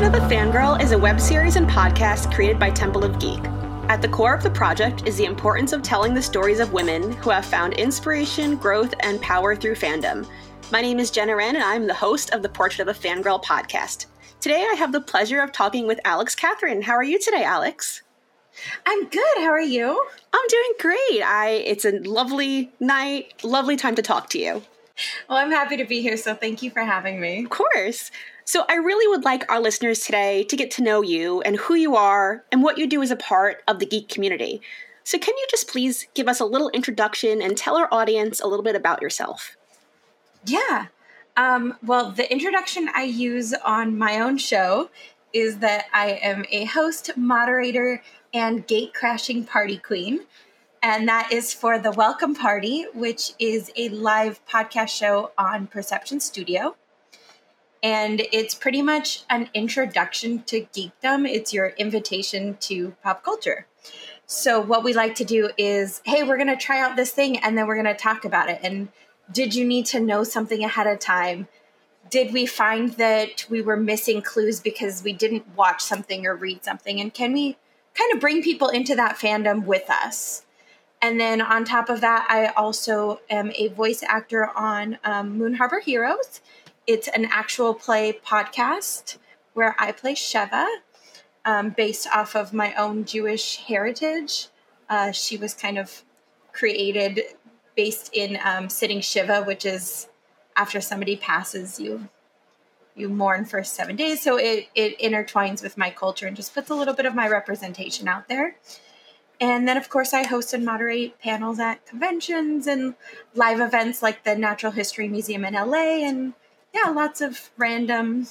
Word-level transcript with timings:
Portrait 0.00 0.22
of 0.22 0.32
a 0.32 0.34
Fangirl 0.34 0.82
is 0.82 0.92
a 0.92 0.98
web 0.98 1.20
series 1.20 1.56
and 1.56 1.68
podcast 1.68 2.32
created 2.34 2.58
by 2.58 2.70
Temple 2.70 3.04
of 3.04 3.18
Geek. 3.18 3.44
At 3.90 4.00
the 4.00 4.08
core 4.08 4.32
of 4.32 4.42
the 4.42 4.48
project 4.48 5.06
is 5.06 5.18
the 5.18 5.26
importance 5.26 5.74
of 5.74 5.82
telling 5.82 6.14
the 6.14 6.22
stories 6.22 6.58
of 6.58 6.72
women 6.72 7.12
who 7.16 7.28
have 7.28 7.44
found 7.44 7.74
inspiration, 7.74 8.56
growth, 8.56 8.94
and 9.00 9.20
power 9.20 9.54
through 9.54 9.74
fandom. 9.74 10.26
My 10.72 10.80
name 10.80 10.98
is 11.00 11.10
Jenna 11.10 11.36
Wrenn, 11.36 11.54
and 11.54 11.62
I'm 11.62 11.86
the 11.86 11.92
host 11.92 12.30
of 12.30 12.40
the 12.40 12.48
Portrait 12.48 12.88
of 12.88 12.96
a 12.96 12.98
Fangirl 12.98 13.44
podcast. 13.44 14.06
Today, 14.40 14.66
I 14.70 14.72
have 14.72 14.92
the 14.92 15.02
pleasure 15.02 15.42
of 15.42 15.52
talking 15.52 15.86
with 15.86 16.00
Alix 16.06 16.34
Catherine. 16.34 16.80
How 16.80 16.94
are 16.94 17.04
you 17.04 17.18
today, 17.18 17.44
Alix? 17.44 18.00
I'm 18.86 19.06
good. 19.10 19.36
How 19.36 19.50
are 19.50 19.60
you? 19.60 20.02
I'm 20.32 20.48
doing 20.48 20.72
great. 20.78 21.22
I 21.22 21.62
it's 21.66 21.84
a 21.84 21.98
lovely 22.08 22.72
night, 22.80 23.34
lovely 23.44 23.76
time 23.76 23.96
to 23.96 24.02
talk 24.02 24.30
to 24.30 24.38
you. 24.38 24.62
Well, 25.28 25.36
I'm 25.36 25.50
happy 25.50 25.76
to 25.76 25.84
be 25.84 26.00
here, 26.00 26.16
so 26.16 26.34
thank 26.34 26.62
you 26.62 26.70
for 26.70 26.80
having 26.80 27.20
me. 27.20 27.44
Of 27.44 27.50
course. 27.50 28.10
So, 28.50 28.64
I 28.68 28.74
really 28.74 29.06
would 29.06 29.24
like 29.24 29.48
our 29.48 29.60
listeners 29.60 30.00
today 30.00 30.42
to 30.42 30.56
get 30.56 30.72
to 30.72 30.82
know 30.82 31.02
you 31.02 31.40
and 31.42 31.54
who 31.54 31.76
you 31.76 31.94
are 31.94 32.44
and 32.50 32.64
what 32.64 32.78
you 32.78 32.88
do 32.88 33.00
as 33.00 33.12
a 33.12 33.16
part 33.16 33.62
of 33.68 33.78
the 33.78 33.86
geek 33.86 34.08
community. 34.08 34.60
So, 35.04 35.20
can 35.20 35.36
you 35.36 35.46
just 35.48 35.68
please 35.68 36.08
give 36.14 36.26
us 36.26 36.40
a 36.40 36.44
little 36.44 36.68
introduction 36.70 37.40
and 37.40 37.56
tell 37.56 37.76
our 37.76 37.86
audience 37.92 38.40
a 38.40 38.48
little 38.48 38.64
bit 38.64 38.74
about 38.74 39.02
yourself? 39.02 39.56
Yeah. 40.44 40.86
Um, 41.36 41.76
well, 41.80 42.10
the 42.10 42.28
introduction 42.28 42.90
I 42.92 43.04
use 43.04 43.54
on 43.54 43.96
my 43.96 44.18
own 44.18 44.36
show 44.36 44.90
is 45.32 45.58
that 45.58 45.84
I 45.94 46.18
am 46.20 46.44
a 46.50 46.64
host, 46.64 47.16
moderator, 47.16 48.02
and 48.34 48.66
gate 48.66 48.94
crashing 48.94 49.44
party 49.44 49.78
queen. 49.78 50.26
And 50.82 51.06
that 51.06 51.32
is 51.32 51.54
for 51.54 51.78
the 51.78 51.92
Welcome 51.92 52.34
Party, 52.34 52.86
which 52.94 53.30
is 53.38 53.70
a 53.76 53.90
live 53.90 54.44
podcast 54.44 54.88
show 54.88 55.30
on 55.38 55.68
Perception 55.68 56.18
Studio. 56.18 56.74
And 57.82 58.22
it's 58.32 58.54
pretty 58.54 58.82
much 58.82 59.24
an 59.30 59.48
introduction 59.54 60.42
to 60.44 60.66
geekdom. 60.74 61.28
It's 61.28 61.52
your 61.52 61.68
invitation 61.68 62.58
to 62.60 62.94
pop 63.02 63.24
culture. 63.24 63.66
So, 64.26 64.60
what 64.60 64.84
we 64.84 64.92
like 64.92 65.14
to 65.16 65.24
do 65.24 65.50
is 65.56 66.02
hey, 66.04 66.22
we're 66.22 66.36
going 66.36 66.48
to 66.48 66.56
try 66.56 66.80
out 66.80 66.96
this 66.96 67.10
thing 67.10 67.38
and 67.38 67.56
then 67.56 67.66
we're 67.66 67.82
going 67.82 67.94
to 67.94 68.00
talk 68.00 68.24
about 68.24 68.48
it. 68.48 68.60
And 68.62 68.88
did 69.32 69.54
you 69.54 69.64
need 69.64 69.86
to 69.86 70.00
know 70.00 70.24
something 70.24 70.62
ahead 70.62 70.86
of 70.86 70.98
time? 70.98 71.48
Did 72.10 72.32
we 72.32 72.46
find 72.46 72.92
that 72.94 73.46
we 73.48 73.62
were 73.62 73.76
missing 73.76 74.20
clues 74.22 74.60
because 74.60 75.02
we 75.02 75.12
didn't 75.12 75.56
watch 75.56 75.80
something 75.80 76.26
or 76.26 76.34
read 76.34 76.64
something? 76.64 77.00
And 77.00 77.14
can 77.14 77.32
we 77.32 77.56
kind 77.94 78.12
of 78.12 78.20
bring 78.20 78.42
people 78.42 78.68
into 78.68 78.94
that 78.96 79.16
fandom 79.16 79.64
with 79.64 79.88
us? 79.88 80.44
And 81.02 81.18
then 81.18 81.40
on 81.40 81.64
top 81.64 81.88
of 81.88 82.00
that, 82.02 82.26
I 82.28 82.48
also 82.60 83.20
am 83.30 83.52
a 83.54 83.68
voice 83.68 84.02
actor 84.02 84.50
on 84.54 84.98
um, 85.02 85.38
Moon 85.38 85.54
Harbor 85.54 85.80
Heroes. 85.80 86.40
It's 86.90 87.06
an 87.06 87.26
actual 87.26 87.72
play 87.72 88.12
podcast 88.12 89.18
where 89.54 89.76
I 89.78 89.92
play 89.92 90.14
Sheva, 90.14 90.66
um, 91.44 91.70
based 91.70 92.08
off 92.12 92.34
of 92.34 92.52
my 92.52 92.74
own 92.74 93.04
Jewish 93.04 93.58
heritage. 93.58 94.48
Uh, 94.88 95.12
she 95.12 95.36
was 95.36 95.54
kind 95.54 95.78
of 95.78 96.02
created 96.52 97.20
based 97.76 98.10
in 98.12 98.40
um, 98.44 98.68
sitting 98.68 99.00
Shiva, 99.00 99.44
which 99.44 99.64
is 99.64 100.08
after 100.56 100.80
somebody 100.80 101.14
passes, 101.14 101.78
you 101.78 102.08
you 102.96 103.08
mourn 103.08 103.44
for 103.44 103.62
seven 103.62 103.94
days. 103.94 104.20
So 104.20 104.36
it 104.36 104.66
it 104.74 104.98
intertwines 104.98 105.62
with 105.62 105.78
my 105.78 105.90
culture 105.90 106.26
and 106.26 106.34
just 106.34 106.52
puts 106.52 106.70
a 106.70 106.74
little 106.74 106.94
bit 106.94 107.06
of 107.06 107.14
my 107.14 107.28
representation 107.28 108.08
out 108.08 108.26
there. 108.26 108.56
And 109.40 109.68
then, 109.68 109.76
of 109.76 109.88
course, 109.88 110.12
I 110.12 110.26
host 110.26 110.52
and 110.54 110.64
moderate 110.64 111.20
panels 111.20 111.60
at 111.60 111.86
conventions 111.86 112.66
and 112.66 112.96
live 113.36 113.60
events 113.60 114.02
like 114.02 114.24
the 114.24 114.34
Natural 114.34 114.72
History 114.72 115.06
Museum 115.06 115.44
in 115.44 115.54
LA, 115.54 116.04
and 116.04 116.34
yeah, 116.74 116.90
lots 116.90 117.20
of 117.20 117.50
random 117.56 118.26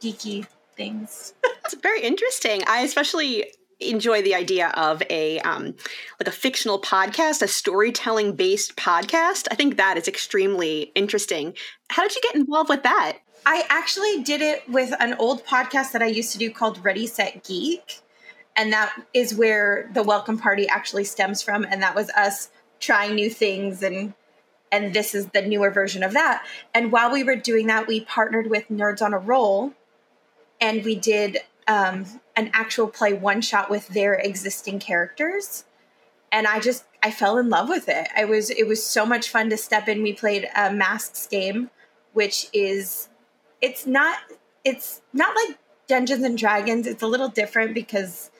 geeky 0.00 0.46
things. 0.76 1.34
it's 1.64 1.74
very 1.74 2.02
interesting. 2.02 2.62
I 2.66 2.80
especially 2.80 3.52
enjoy 3.80 4.22
the 4.22 4.34
idea 4.34 4.68
of 4.70 5.02
a 5.10 5.40
um, 5.40 5.74
like 6.20 6.28
a 6.28 6.32
fictional 6.32 6.80
podcast, 6.80 7.42
a 7.42 7.48
storytelling 7.48 8.34
based 8.34 8.76
podcast. 8.76 9.48
I 9.50 9.54
think 9.54 9.76
that 9.76 9.96
is 9.96 10.08
extremely 10.08 10.92
interesting. 10.94 11.54
How 11.90 12.02
did 12.02 12.14
you 12.14 12.22
get 12.22 12.34
involved 12.34 12.68
with 12.68 12.82
that? 12.82 13.18
I 13.46 13.64
actually 13.68 14.22
did 14.22 14.40
it 14.40 14.68
with 14.68 14.94
an 15.00 15.14
old 15.14 15.44
podcast 15.44 15.92
that 15.92 16.02
I 16.02 16.06
used 16.06 16.32
to 16.32 16.38
do 16.38 16.50
called 16.50 16.82
Ready 16.82 17.06
Set 17.06 17.44
Geek 17.44 18.00
and 18.56 18.72
that 18.72 18.94
is 19.12 19.34
where 19.34 19.90
the 19.92 20.02
welcome 20.02 20.38
party 20.38 20.66
actually 20.68 21.04
stems 21.04 21.42
from 21.42 21.64
and 21.64 21.82
that 21.82 21.94
was 21.94 22.10
us 22.10 22.50
trying 22.80 23.14
new 23.14 23.30
things 23.30 23.82
and 23.82 24.14
and 24.74 24.92
this 24.92 25.14
is 25.14 25.26
the 25.28 25.42
newer 25.42 25.70
version 25.70 26.02
of 26.02 26.12
that. 26.14 26.44
And 26.74 26.90
while 26.90 27.12
we 27.12 27.22
were 27.22 27.36
doing 27.36 27.68
that 27.68 27.86
we 27.86 28.00
partnered 28.00 28.48
with 28.48 28.68
nerds 28.68 29.00
on 29.00 29.14
a 29.14 29.18
roll 29.18 29.72
and 30.60 30.84
we 30.84 30.96
did 30.96 31.38
um, 31.68 32.04
an 32.36 32.50
actual 32.52 32.88
play 32.88 33.12
one 33.12 33.40
shot 33.40 33.70
with 33.70 33.88
their 33.88 34.14
existing 34.14 34.80
characters. 34.80 35.64
And 36.32 36.48
i 36.48 36.58
just 36.58 36.84
i 37.02 37.10
fell 37.10 37.38
in 37.38 37.48
love 37.48 37.68
with 37.68 37.88
it. 37.88 38.08
I 38.16 38.24
was 38.24 38.50
it 38.50 38.66
was 38.66 38.84
so 38.84 39.06
much 39.06 39.30
fun 39.30 39.50
to 39.50 39.56
step 39.56 39.88
in. 39.88 40.02
We 40.02 40.12
played 40.12 40.48
a 40.56 40.72
masks 40.72 41.26
game 41.26 41.70
which 42.12 42.48
is 42.52 43.08
it's 43.60 43.86
not 43.86 44.18
it's 44.64 45.02
not 45.12 45.34
like 45.36 45.58
dungeons 45.86 46.24
and 46.24 46.36
dragons. 46.36 46.86
It's 46.86 47.02
a 47.02 47.06
little 47.06 47.28
different 47.28 47.74
because 47.74 48.30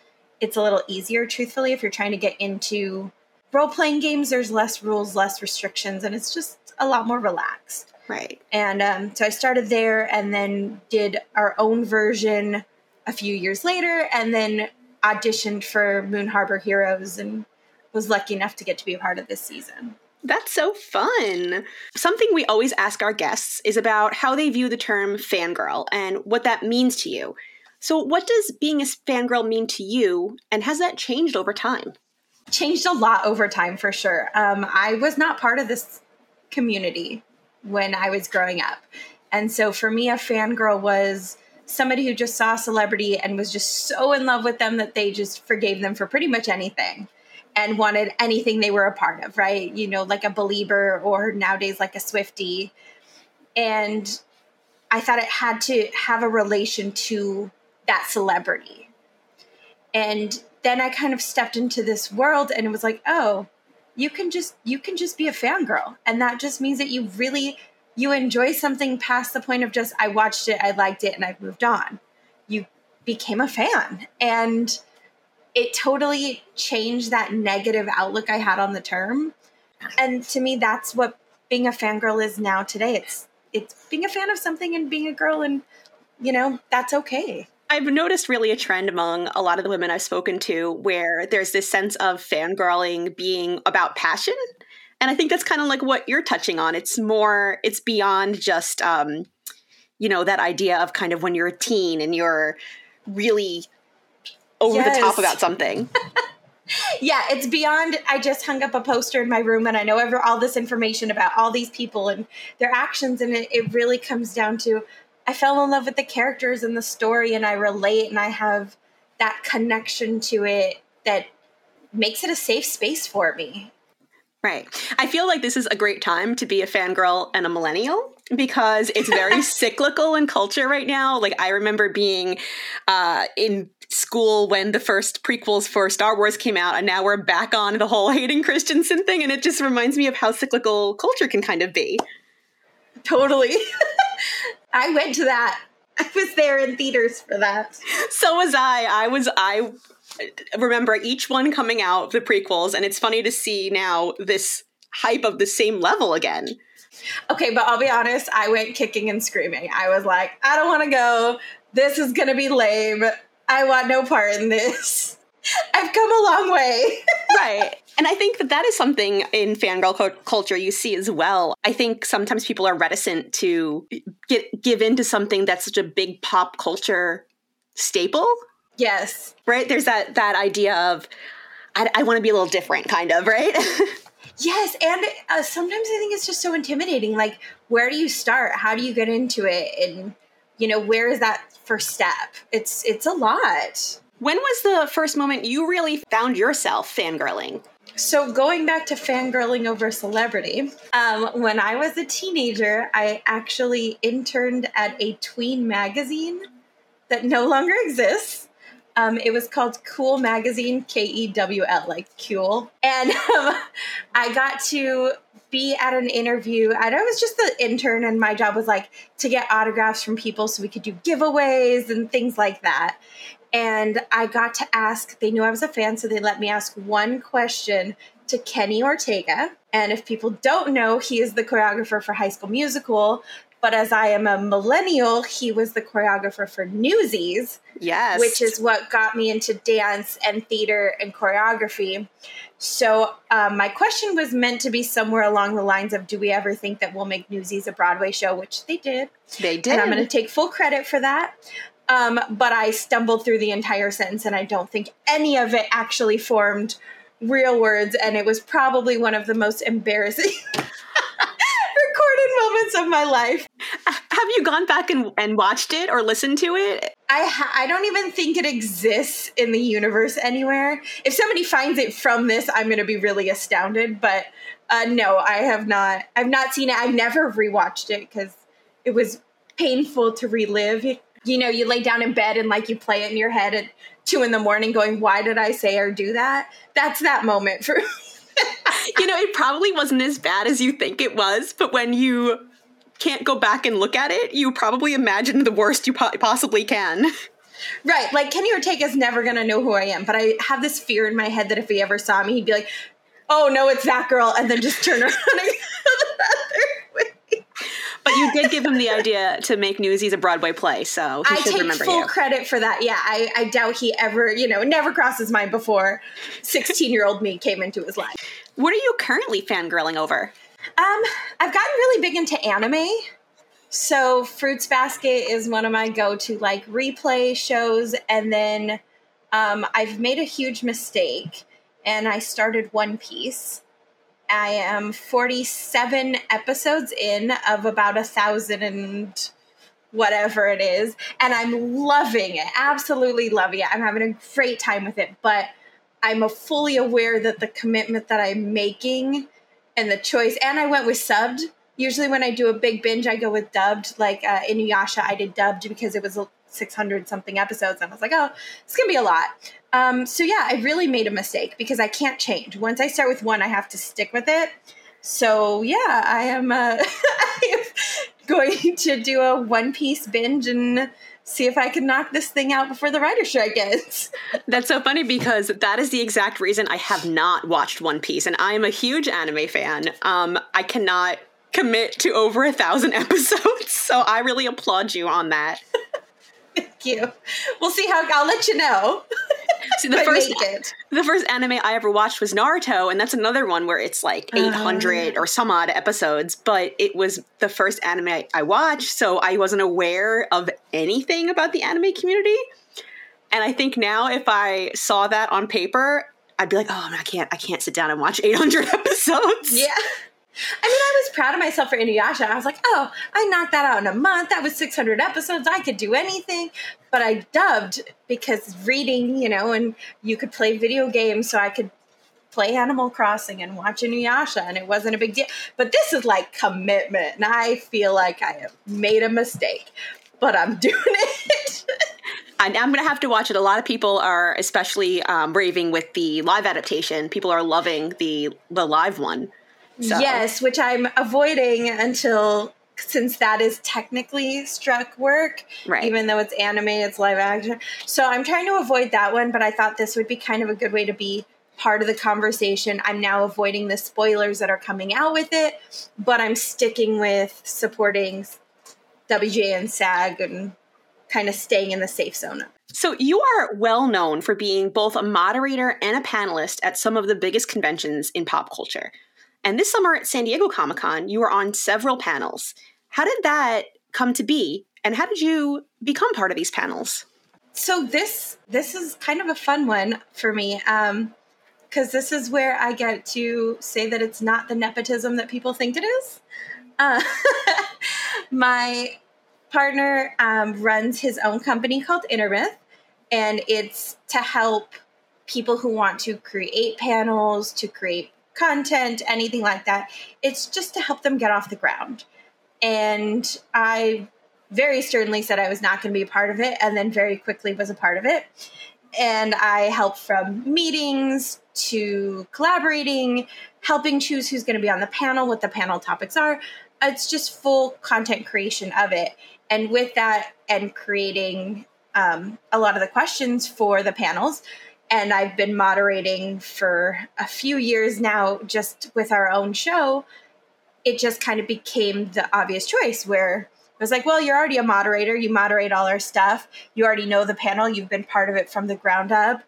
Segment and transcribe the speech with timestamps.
[0.41, 3.13] it's a little easier, truthfully, if you're trying to get into
[3.55, 4.31] role playing games.
[4.31, 7.93] There's less rules, less restrictions, and it's just a lot more relaxed.
[8.09, 8.43] Right.
[8.53, 12.65] And um, so I started there and then did our own version
[13.07, 14.69] a few years later, and then
[15.03, 17.45] auditioned for Moon Harbor Heroes and
[17.93, 19.95] was lucky enough to get to be a part of this season.
[20.23, 21.65] That's so fun.
[21.95, 26.19] Something we always ask our guests is about how they view the term fangirl and
[26.25, 27.37] what that means to you.
[27.81, 31.93] So, what does being a fangirl mean to you, and has that changed over time?
[32.51, 34.31] Changed a lot over time for sure.
[34.35, 36.01] Um, I was not part of this
[36.51, 37.23] community
[37.63, 38.79] when I was growing up.
[39.33, 43.51] And so for me, a fangirl was somebody who just saw a celebrity and was
[43.51, 47.09] just so in love with them that they just forgave them for pretty much anything
[47.57, 49.73] and wanted anything they were a part of, right?
[49.75, 52.73] You know, like a believer or nowadays like a Swifty.
[53.57, 54.21] And
[54.91, 57.51] I thought it had to have a relation to
[57.87, 58.91] that celebrity.
[59.93, 63.47] And then I kind of stepped into this world and it was like, oh,
[63.95, 65.97] you can just you can just be a fangirl.
[66.05, 67.59] And that just means that you really
[67.95, 71.25] you enjoy something past the point of just I watched it, I liked it, and
[71.25, 72.01] I've moved on.
[72.49, 72.67] You
[73.05, 74.09] became a fan.
[74.21, 74.77] And
[75.55, 79.35] it totally changed that negative outlook I had on the term.
[79.99, 82.97] And to me, that's what being a fangirl is now today.
[82.97, 85.63] It's it's being a fan of something and being a girl and
[86.21, 87.49] you know, that's okay.
[87.71, 91.27] I've noticed really a trend among a lot of the women I've spoken to where
[91.27, 94.35] there's this sense of fangirling being about passion.
[95.01, 96.75] And I think that's kind of like what you're touching on.
[96.75, 99.25] It's more, it's beyond just, um,
[99.99, 102.57] you know, that idea of kind of when you're a teen and you're
[103.07, 103.65] really
[104.61, 104.97] over yes.
[104.97, 105.89] the top about something.
[107.01, 107.99] yeah, it's beyond.
[108.09, 110.57] I just hung up a poster in my room and I know every, all this
[110.57, 112.27] information about all these people and
[112.59, 113.21] their actions.
[113.21, 114.83] And it, it really comes down to
[115.27, 118.29] I fell in love with the characters and the story, and I relate, and I
[118.29, 118.77] have
[119.19, 121.27] that connection to it that
[121.93, 123.71] makes it a safe space for me.
[124.43, 124.69] Right.
[124.99, 128.13] I feel like this is a great time to be a fangirl and a millennial
[128.37, 131.19] because it's very cyclical in culture right now.
[131.19, 132.37] Like I remember being
[132.87, 137.17] uh, in school when the first prequels for Star Wars came out, and now we're
[137.17, 140.95] back on the whole Hayden Christensen thing, and it just reminds me of how cyclical
[140.95, 141.99] culture can kind of be.
[143.03, 143.55] Totally.
[144.75, 145.61] I went to that.
[145.99, 147.79] I was there in theaters for that.
[148.11, 148.87] So was I.
[148.91, 149.73] I was I
[150.59, 155.25] remember each one coming out, the prequels, and it's funny to see now this hype
[155.25, 156.49] of the same level again.
[157.31, 159.71] Okay, but I'll be honest, I went kicking and screaming.
[159.75, 161.39] I was like, I don't want to go.
[161.73, 163.05] This is going to be lame.
[163.49, 165.17] I want no part in this.
[165.75, 166.99] I've come a long way.
[167.41, 167.75] right.
[167.97, 171.55] And I think that that is something in fangirl co- culture you see as well.
[171.65, 173.87] I think sometimes people are reticent to
[174.29, 177.27] get give into something that's such a big pop culture
[177.75, 178.27] staple.
[178.77, 179.35] Yes.
[179.47, 179.69] Right?
[179.69, 181.09] There's that that idea of
[181.77, 183.53] I, I want to be a little different, kind of, right?
[184.39, 187.17] yes, and uh, sometimes I think it's just so intimidating.
[187.17, 187.39] Like,
[187.69, 188.53] where do you start?
[188.55, 189.71] How do you get into it?
[189.89, 190.15] And
[190.59, 192.35] you know, where is that first step?
[192.53, 194.01] It's it's a lot.
[194.21, 197.63] When was the first moment you really found yourself fangirling?
[197.97, 203.99] So, going back to fangirling over celebrity, um, when I was a teenager, I actually
[204.03, 206.41] interned at a tween magazine
[207.09, 208.49] that no longer exists.
[208.97, 212.71] Um, it was called Cool Magazine, K E W L, like cool.
[212.83, 213.55] And um,
[214.15, 215.13] I got to
[215.55, 216.73] be at an interview.
[216.73, 220.17] And I was just the intern, and my job was like to get autographs from
[220.17, 222.99] people so we could do giveaways and things like that.
[223.55, 226.51] And I got to ask, they knew I was a fan, so they let me
[226.51, 227.95] ask one question
[228.27, 229.53] to Kenny Ortega.
[229.73, 233.23] And if people don't know, he is the choreographer for High School Musical.
[233.61, 237.61] But as I am a millennial, he was the choreographer for Newsies.
[237.79, 238.19] Yes.
[238.19, 242.09] Which is what got me into dance and theater and choreography.
[242.59, 246.31] So um, my question was meant to be somewhere along the lines of Do we
[246.31, 248.35] ever think that we'll make Newsies a Broadway show?
[248.35, 249.11] Which they did.
[249.41, 249.73] They did.
[249.73, 251.35] And I'm going to take full credit for that.
[251.89, 255.67] Um, but I stumbled through the entire sentence and I don't think any of it
[255.71, 256.77] actually formed
[257.21, 257.97] real words.
[258.03, 263.47] And it was probably one of the most embarrassing recorded moments of my life.
[263.87, 266.95] Have you gone back and, and watched it or listened to it?
[267.11, 270.83] I ha- I don't even think it exists in the universe anywhere.
[271.05, 274.01] If somebody finds it from this, I'm going to be really astounded.
[274.01, 274.25] But
[274.71, 276.05] uh, no, I have not.
[276.17, 276.77] I've not seen it.
[276.77, 278.35] I've never rewatched it because
[278.85, 279.21] it was
[279.57, 280.85] painful to relive.
[281.25, 283.55] You know, you lay down in bed and like you play it in your head
[283.55, 283.65] at
[284.05, 287.65] two in the morning, going, "Why did I say or do that?" That's that moment
[287.65, 287.77] for.
[288.99, 292.49] you know, it probably wasn't as bad as you think it was, but when you
[292.99, 296.65] can't go back and look at it, you probably imagine the worst you po- possibly
[296.65, 297.07] can.
[297.85, 298.13] Right.
[298.13, 301.07] Like Kenny Ortega's never going to know who I am, but I have this fear
[301.07, 302.69] in my head that if he ever saw me, he'd be like,
[303.29, 305.51] oh no, it's that girl, and then just turn around and
[308.05, 311.35] But you did give him the idea to make Newsies a Broadway play, so he
[311.35, 312.07] I should take full you.
[312.07, 312.81] credit for that.
[312.83, 316.03] Yeah, I, I doubt he ever, you know, never crossed his mind before
[316.43, 318.15] 16 year old me came into his life.
[318.57, 320.33] What are you currently fangirling over?
[320.77, 321.03] Um,
[321.41, 322.89] I've gotten really big into anime.
[323.71, 328.79] So Fruits Basket is one of my go-to like replay shows, and then
[329.33, 331.43] um, I've made a huge mistake,
[331.85, 333.63] and I started One Piece.
[334.35, 339.31] I am 47 episodes in of about a thousand and
[339.93, 342.47] whatever it is, and I'm loving it.
[342.59, 343.67] Absolutely loving it.
[343.73, 345.47] I'm having a great time with it, but
[346.03, 349.29] I'm fully aware that the commitment that I'm making
[349.77, 351.43] and the choice, and I went with subbed.
[351.77, 353.95] Usually, when I do a big binge, I go with dubbed.
[353.99, 356.19] Like uh, Inuyasha, I did dubbed because it was
[356.55, 358.31] 600 something episodes, and I was like, oh,
[358.65, 359.27] it's gonna be a lot.
[359.73, 362.57] Um, so yeah, I really made a mistake because I can't change.
[362.57, 364.51] Once I start with one, I have to stick with it.
[365.01, 367.61] So yeah, I am, uh, I am
[368.27, 370.91] going to do a One Piece binge and
[371.25, 374.11] see if I can knock this thing out before the writer strike ends.
[374.49, 378.27] That's so funny because that is the exact reason I have not watched One Piece,
[378.27, 379.87] and I am a huge anime fan.
[380.03, 381.19] Um, I cannot
[381.53, 385.61] commit to over a thousand episodes, so I really applaud you on that.
[386.85, 387.13] You.
[387.61, 389.03] We'll see how I'll let you know.
[389.79, 390.33] See, the first
[390.91, 394.31] the first anime I ever watched was Naruto, and that's another one where it's like
[394.35, 395.21] eight hundred uh.
[395.21, 396.37] or some odd episodes.
[396.37, 401.53] But it was the first anime I watched, so I wasn't aware of anything about
[401.53, 402.37] the anime community.
[403.33, 406.07] And I think now, if I saw that on paper,
[406.39, 409.59] I'd be like, "Oh, I can't, I can't sit down and watch eight hundred episodes."
[409.59, 409.75] Yeah.
[410.63, 412.27] I mean, I was proud of myself for Inuyasha.
[412.27, 414.31] I was like, oh, I knocked that out in a month.
[414.31, 415.47] That was 600 episodes.
[415.47, 416.51] I could do anything.
[416.91, 421.51] But I dubbed because reading, you know, and you could play video games, so I
[421.51, 421.71] could
[422.31, 425.27] play Animal Crossing and watch Inuyasha, and it wasn't a big deal.
[425.57, 429.71] But this is like commitment, and I feel like I have made a mistake,
[430.21, 431.65] but I'm doing it.
[432.41, 433.37] I'm going to have to watch it.
[433.37, 437.09] A lot of people are especially um, raving with the live adaptation.
[437.09, 439.31] People are loving the the live one.
[439.81, 439.99] So.
[439.99, 445.85] Yes, which I'm avoiding until since that is technically struck work, right.
[445.85, 447.61] even though it's anime, it's live action.
[447.87, 450.49] So I'm trying to avoid that one, but I thought this would be kind of
[450.49, 451.25] a good way to be
[451.57, 452.81] part of the conversation.
[452.85, 455.55] I'm now avoiding the spoilers that are coming out with it,
[455.99, 458.27] but I'm sticking with supporting
[459.09, 460.53] WGA and SAG and
[461.09, 462.45] kind of staying in the safe zone.
[462.73, 466.97] So, you are well known for being both a moderator and a panelist at some
[466.97, 468.91] of the biggest conventions in pop culture.
[469.45, 472.55] And this summer at San Diego Comic Con, you were on several panels.
[472.89, 474.67] How did that come to be?
[474.83, 477.05] And how did you become part of these panels?
[477.53, 480.61] So this this is kind of a fun one for me.
[480.67, 481.15] Um,
[481.75, 485.55] because this is where I get to say that it's not the nepotism that people
[485.55, 486.21] think it is.
[486.79, 487.03] Uh,
[488.31, 488.97] my
[489.53, 492.55] partner um, runs his own company called Intermyth,
[493.11, 494.75] and it's to help
[495.27, 499.91] people who want to create panels, to create content, anything like that.
[500.23, 502.05] It's just to help them get off the ground.
[502.63, 504.09] And I
[504.51, 506.91] very sternly said I was not going to be a part of it, and then
[506.91, 508.25] very quickly was a part of it.
[508.99, 513.27] And I helped from meetings to collaborating,
[513.61, 516.41] helping choose who's going to be on the panel, what the panel topics are.
[516.83, 519.11] It's just full content creation of it.
[519.51, 524.43] And with that, and creating um, a lot of the questions for the panels,
[524.95, 530.05] and I've been moderating for a few years now, just with our own show.
[530.85, 534.57] It just kind of became the obvious choice where I was like, well, you're already
[534.57, 535.17] a moderator.
[535.17, 536.47] You moderate all our stuff.
[536.77, 537.69] You already know the panel.
[537.69, 539.43] You've been part of it from the ground up.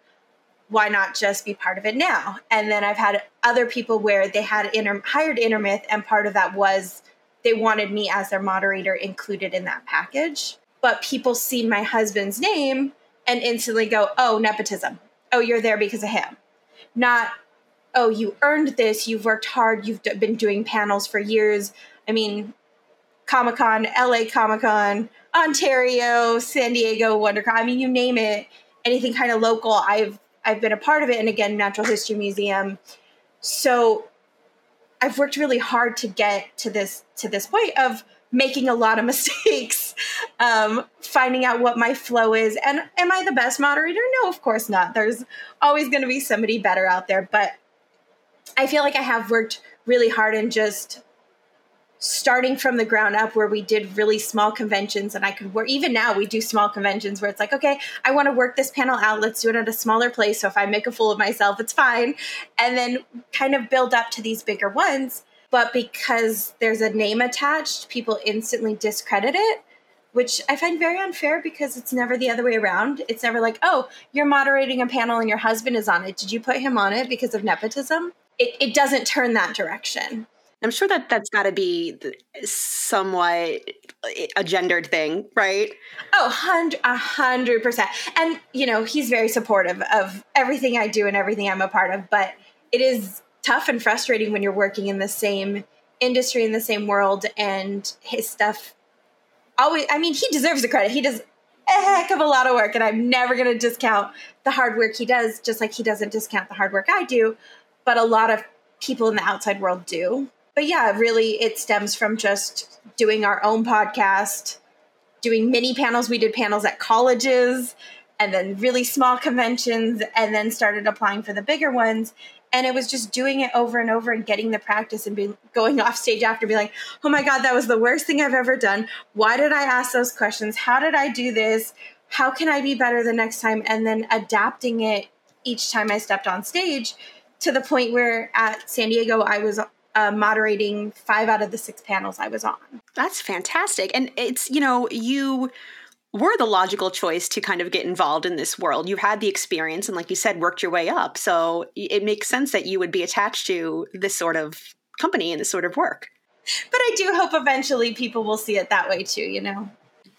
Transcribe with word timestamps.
Why 0.69 0.89
not 0.89 1.15
just 1.15 1.45
be 1.45 1.55
part 1.55 1.79
of 1.79 1.87
it 1.87 1.95
now? 1.95 2.39
And 2.51 2.69
then 2.69 2.83
I've 2.83 2.97
had 2.97 3.23
other 3.45 3.67
people 3.67 4.01
where 4.01 4.27
they 4.27 4.43
had 4.43 4.75
inter- 4.75 5.03
hired 5.05 5.37
Intermyth, 5.37 5.85
and 5.89 6.05
part 6.05 6.27
of 6.27 6.35
that 6.35 6.57
was 6.57 7.05
they 7.45 7.53
wanted 7.53 7.93
me 7.93 8.11
as 8.13 8.31
their 8.31 8.43
moderator 8.43 8.95
included 8.95 9.55
in 9.55 9.65
that 9.67 9.87
package. 9.87 10.57
But 10.81 11.03
people 11.03 11.37
see 11.37 11.65
my 11.65 11.85
husband's 11.85 12.41
name 12.41 12.95
and 13.29 13.43
instantly 13.43 13.87
go, 13.87 14.09
oh, 14.19 14.39
nepotism 14.39 14.99
oh, 15.33 15.41
you're 15.41 15.61
there 15.61 15.79
because 15.79 16.03
of 16.03 16.11
him. 16.11 16.37
Not, 16.95 17.29
oh, 17.95 18.09
you 18.09 18.37
earned 18.43 18.77
this, 18.77 19.07
you've 19.07 19.25
worked 19.25 19.47
hard, 19.47 19.87
you've 19.87 20.03
been 20.03 20.37
doing 20.37 20.65
panels 20.65 21.07
for 21.07 21.19
years. 21.19 21.73
I 22.09 22.13
mean, 22.13 22.55
Comic 23.27 23.57
Con, 23.57 23.87
LA 23.99 24.25
Comic 24.31 24.61
Con, 24.61 25.09
Ontario, 25.35 26.39
San 26.39 26.73
Diego, 26.73 27.19
WonderCon. 27.19 27.53
I 27.53 27.65
mean, 27.65 27.79
you 27.79 27.89
name 27.89 28.17
it, 28.17 28.47
anything 28.85 29.13
kind 29.13 29.31
of 29.31 29.41
local. 29.41 29.73
I've 29.73 30.19
I've 30.45 30.61
been 30.61 30.73
a 30.73 30.77
part 30.77 31.03
of 31.03 31.11
it, 31.11 31.19
and 31.19 31.29
again, 31.29 31.57
Natural 31.57 31.87
History 31.87 32.15
Museum. 32.15 32.79
So 33.41 34.05
I've 35.03 35.19
worked 35.19 35.37
really 35.37 35.59
hard 35.59 35.97
to 35.99 36.09
get 36.09 36.57
to 36.59 36.71
this 36.71 37.05
to 37.17 37.29
this 37.29 37.49
point 37.49 37.77
of 37.79 38.05
making 38.33 38.69
a 38.69 38.75
lot 38.75 38.99
of 38.99 39.05
mistakes, 39.07 39.95
um, 40.41 40.85
finding 41.01 41.45
out 41.45 41.61
what 41.61 41.79
my 41.79 41.95
flow 41.95 42.35
is. 42.35 42.59
And 42.65 42.81
am 42.99 43.13
I 43.13 43.25
the 43.25 43.33
best 43.33 43.61
moderator? 43.61 44.01
No, 44.23 44.29
of 44.29 44.43
course 44.43 44.69
not. 44.69 44.95
There's 44.95 45.25
always 45.63 45.89
going 45.89 46.03
to 46.03 46.09
be 46.09 46.21
somebody 46.21 46.59
better 46.59 46.87
out 46.87 47.09
there. 47.09 47.29
But 47.31 47.53
I 48.57 48.67
feel 48.67 48.83
like 48.83 48.97
I 48.97 49.03
have 49.03 49.31
worked 49.31 49.61
really 49.87 50.09
hard 50.09 50.35
and 50.35 50.51
just 50.51 51.03
starting 51.99 52.57
from 52.57 52.77
the 52.77 52.85
ground 52.85 53.17
up 53.17 53.35
where 53.35 53.47
we 53.47 53.63
did 53.63 53.97
really 53.97 54.19
small 54.19 54.53
conventions 54.53 55.15
and 55.15 55.25
I 55.25 55.31
could 55.31 55.55
work 55.55 55.69
even 55.69 55.95
now 55.95 56.13
we 56.13 56.27
do 56.27 56.43
small 56.43 56.69
conventions 56.69 57.23
where 57.23 57.31
it's 57.31 57.41
like 57.41 57.55
okay 57.55 57.81
I 58.05 58.11
want 58.11 58.27
to 58.27 58.33
work 58.33 58.55
this 58.55 58.71
panel 58.71 58.97
out 58.97 59.21
let's 59.21 59.41
do 59.41 59.49
it 59.49 59.57
at 59.57 59.67
a 59.67 59.73
smaller 59.73 60.11
place 60.11 60.41
so 60.41 60.49
if 60.49 60.59
I 60.59 60.67
make 60.67 60.87
a 60.87 60.93
fool 60.93 61.11
of 61.11 61.19
myself 61.19 61.59
it's 61.59 61.73
fine 61.73 62.15
and 62.59 62.77
then 62.77 62.99
kind 63.33 63.55
of 63.55 63.71
build 63.71 63.95
up 63.95 64.11
to 64.11 64.23
these 64.23 64.43
bigger 64.43 64.69
ones 64.69 65.25
but 65.51 65.73
because 65.73 66.55
there's 66.61 66.81
a 66.81 66.91
name 66.91 67.21
attached, 67.21 67.89
people 67.89 68.19
instantly 68.25 68.75
discredit 68.75 69.35
it, 69.35 69.63
which 70.13 70.41
I 70.49 70.57
find 70.57 70.79
very 70.79 70.99
unfair 70.99 71.43
because 71.43 71.77
it's 71.77 71.93
never 71.93 72.17
the 72.17 72.31
other 72.31 72.45
way 72.45 72.57
around. 72.57 73.03
It's 73.09 73.23
never 73.23 73.41
like, 73.41 73.59
oh, 73.63 73.89
you're 74.13 74.27
moderating 74.27 74.81
a 74.81 74.87
panel 74.87 75.19
and 75.19 75.29
your 75.29 75.39
husband 75.39 75.77
is 75.77 75.89
on 75.89 76.05
it. 76.05 76.17
Did 76.17 76.33
you 76.33 76.41
put 76.41 76.57
him 76.57 76.79
on 76.79 76.93
it 76.93 77.09
because 77.09 77.35
of 77.35 77.45
nepotism? 77.45 78.13
It, 78.39 78.57
it 78.61 78.75
doesn't 78.75 79.07
turn 79.07 79.35
that 79.35 79.55
direction. 79.55 80.27
I'm 80.63 80.71
sure 80.71 80.89
that 80.89 81.09
that's 81.09 81.29
got 81.29 81.43
to 81.43 81.53
be 81.53 81.99
somewhat 82.43 83.61
a 84.37 84.43
gendered 84.43 84.87
thing, 84.87 85.27
right? 85.35 85.71
Oh, 86.15 86.27
a 86.83 86.97
hundred 86.97 87.63
percent. 87.63 87.91
And 88.17 88.41
you 88.53 88.67
know, 88.67 88.85
he's 88.85 89.11
very 89.11 89.29
supportive 89.29 89.83
of 89.93 90.25
everything 90.35 90.79
I 90.79 90.89
do 90.89 91.07
and 91.07 91.17
everything 91.17 91.49
I'm 91.49 91.61
a 91.61 91.69
part 91.69 91.95
of. 91.95 92.09
But 92.11 92.33
it 92.73 92.81
is 92.81 93.23
tough 93.47 93.69
and 93.69 93.83
frustrating 93.83 94.33
when 94.33 94.43
you're 94.43 94.53
working 94.53 94.89
in 94.89 94.99
the 94.99 95.09
same 95.09 95.65
industry 96.01 96.45
in 96.45 96.53
the 96.53 96.61
same 96.61 96.87
world 96.87 97.25
and 97.37 97.95
his 98.01 98.29
stuff 98.29 98.75
always 99.57 99.87
i 99.91 99.99
mean 99.99 100.13
he 100.13 100.27
deserves 100.31 100.63
the 100.63 100.69
credit. 100.69 100.91
He 100.91 101.01
does 101.01 101.23
a 101.69 101.73
heck 101.73 102.11
of 102.11 102.21
a 102.21 102.27
lot 102.27 102.47
of 102.47 102.55
work 102.55 102.75
and 102.75 102.85
i'm 102.85 103.09
never 103.09 103.35
going 103.35 103.51
to 103.51 103.59
discount 103.59 104.13
the 104.45 104.51
hard 104.51 104.77
work 104.77 104.95
he 104.95 105.07
does 105.07 105.41
just 105.41 105.61
like 105.61 105.73
he 105.73 105.83
doesn't 105.83 106.13
discount 106.13 106.49
the 106.49 106.55
hard 106.55 106.73
work 106.73 106.87
i 106.91 107.05
do 107.05 107.37
but 107.85 107.97
a 107.97 108.05
lot 108.05 108.31
of 108.31 108.45
people 108.81 109.09
in 109.09 109.17
the 109.17 109.23
outside 109.23 109.61
world 109.61 109.87
do. 109.87 110.29
But 110.55 110.67
yeah 110.67 110.97
really 110.97 111.43
it 111.43 111.59
stems 111.59 111.95
from 111.95 112.17
just 112.17 112.81
doing 112.97 113.25
our 113.25 113.43
own 113.45 113.65
podcast 113.65 114.59
doing 115.23 115.51
mini 115.51 115.75
panels. 115.75 116.09
We 116.09 116.19
did 116.19 116.33
panels 116.33 116.65
at 116.65 116.79
colleges 116.79 117.75
and 118.19 118.33
then 118.33 118.57
really 118.57 118.85
small 118.85 119.19
conventions 119.19 120.03
and 120.15 120.35
then 120.35 120.51
started 120.51 120.87
applying 120.87 121.23
for 121.23 121.33
the 121.33 121.43
bigger 121.43 121.71
ones 121.71 122.15
and 122.53 122.67
it 122.67 122.75
was 122.75 122.91
just 122.91 123.13
doing 123.13 123.41
it 123.41 123.51
over 123.55 123.79
and 123.79 123.91
over 123.91 124.13
and 124.13 124.25
getting 124.25 124.51
the 124.51 124.59
practice 124.59 125.07
and 125.07 125.17
being 125.17 125.37
going 125.55 125.81
off 125.81 125.97
stage 125.97 126.23
after 126.23 126.47
being 126.47 126.59
like 126.59 126.73
oh 127.05 127.09
my 127.09 127.23
god 127.23 127.43
that 127.43 127.55
was 127.55 127.67
the 127.67 127.79
worst 127.79 128.07
thing 128.07 128.21
i've 128.21 128.35
ever 128.35 128.57
done. 128.57 128.89
Why 129.13 129.37
did 129.37 129.53
i 129.53 129.63
ask 129.63 129.93
those 129.93 130.13
questions? 130.13 130.57
How 130.57 130.81
did 130.81 130.95
i 130.95 131.11
do 131.11 131.33
this? 131.33 131.75
How 132.09 132.31
can 132.31 132.49
i 132.49 132.61
be 132.61 132.75
better 132.75 133.03
the 133.03 133.13
next 133.13 133.41
time? 133.41 133.63
And 133.67 133.87
then 133.87 134.07
adapting 134.11 134.81
it 134.81 135.09
each 135.45 135.71
time 135.71 135.91
i 135.91 135.99
stepped 135.99 136.27
on 136.27 136.43
stage 136.43 136.95
to 137.41 137.53
the 137.53 137.61
point 137.61 137.93
where 137.93 138.31
at 138.35 138.69
san 138.69 138.89
diego 138.89 139.21
i 139.21 139.39
was 139.39 139.61
uh, 139.95 140.11
moderating 140.11 140.91
five 140.93 141.29
out 141.29 141.41
of 141.43 141.51
the 141.51 141.59
six 141.59 141.81
panels 141.81 142.19
i 142.19 142.29
was 142.29 142.45
on. 142.45 142.57
That's 142.95 143.21
fantastic. 143.21 143.91
And 143.95 144.11
it's 144.17 144.51
you 144.51 144.61
know 144.61 144.89
you 144.91 145.51
were 146.17 146.37
the 146.39 146.47
logical 146.47 146.91
choice 146.91 147.29
to 147.31 147.41
kind 147.41 147.61
of 147.61 147.71
get 147.71 147.85
involved 147.85 148.27
in 148.27 148.37
this 148.37 148.59
world. 148.59 148.89
You 148.89 148.97
had 148.97 149.21
the 149.21 149.29
experience 149.29 149.89
and, 149.89 149.97
like 149.97 150.11
you 150.11 150.17
said, 150.17 150.41
worked 150.41 150.63
your 150.63 150.71
way 150.71 150.89
up. 150.89 151.17
So 151.17 151.67
it 151.75 152.03
makes 152.03 152.29
sense 152.29 152.53
that 152.53 152.67
you 152.67 152.79
would 152.79 152.91
be 152.91 153.03
attached 153.03 153.47
to 153.47 153.87
this 153.93 154.15
sort 154.15 154.37
of 154.37 154.61
company 155.01 155.33
and 155.33 155.41
this 155.41 155.51
sort 155.51 155.65
of 155.65 155.77
work. 155.77 156.09
But 156.71 156.79
I 156.79 156.95
do 156.97 157.13
hope 157.15 157.31
eventually 157.35 157.93
people 157.93 158.25
will 158.25 158.37
see 158.37 158.57
it 158.57 158.71
that 158.71 158.89
way 158.89 159.03
too, 159.03 159.23
you 159.23 159.41
know? 159.41 159.69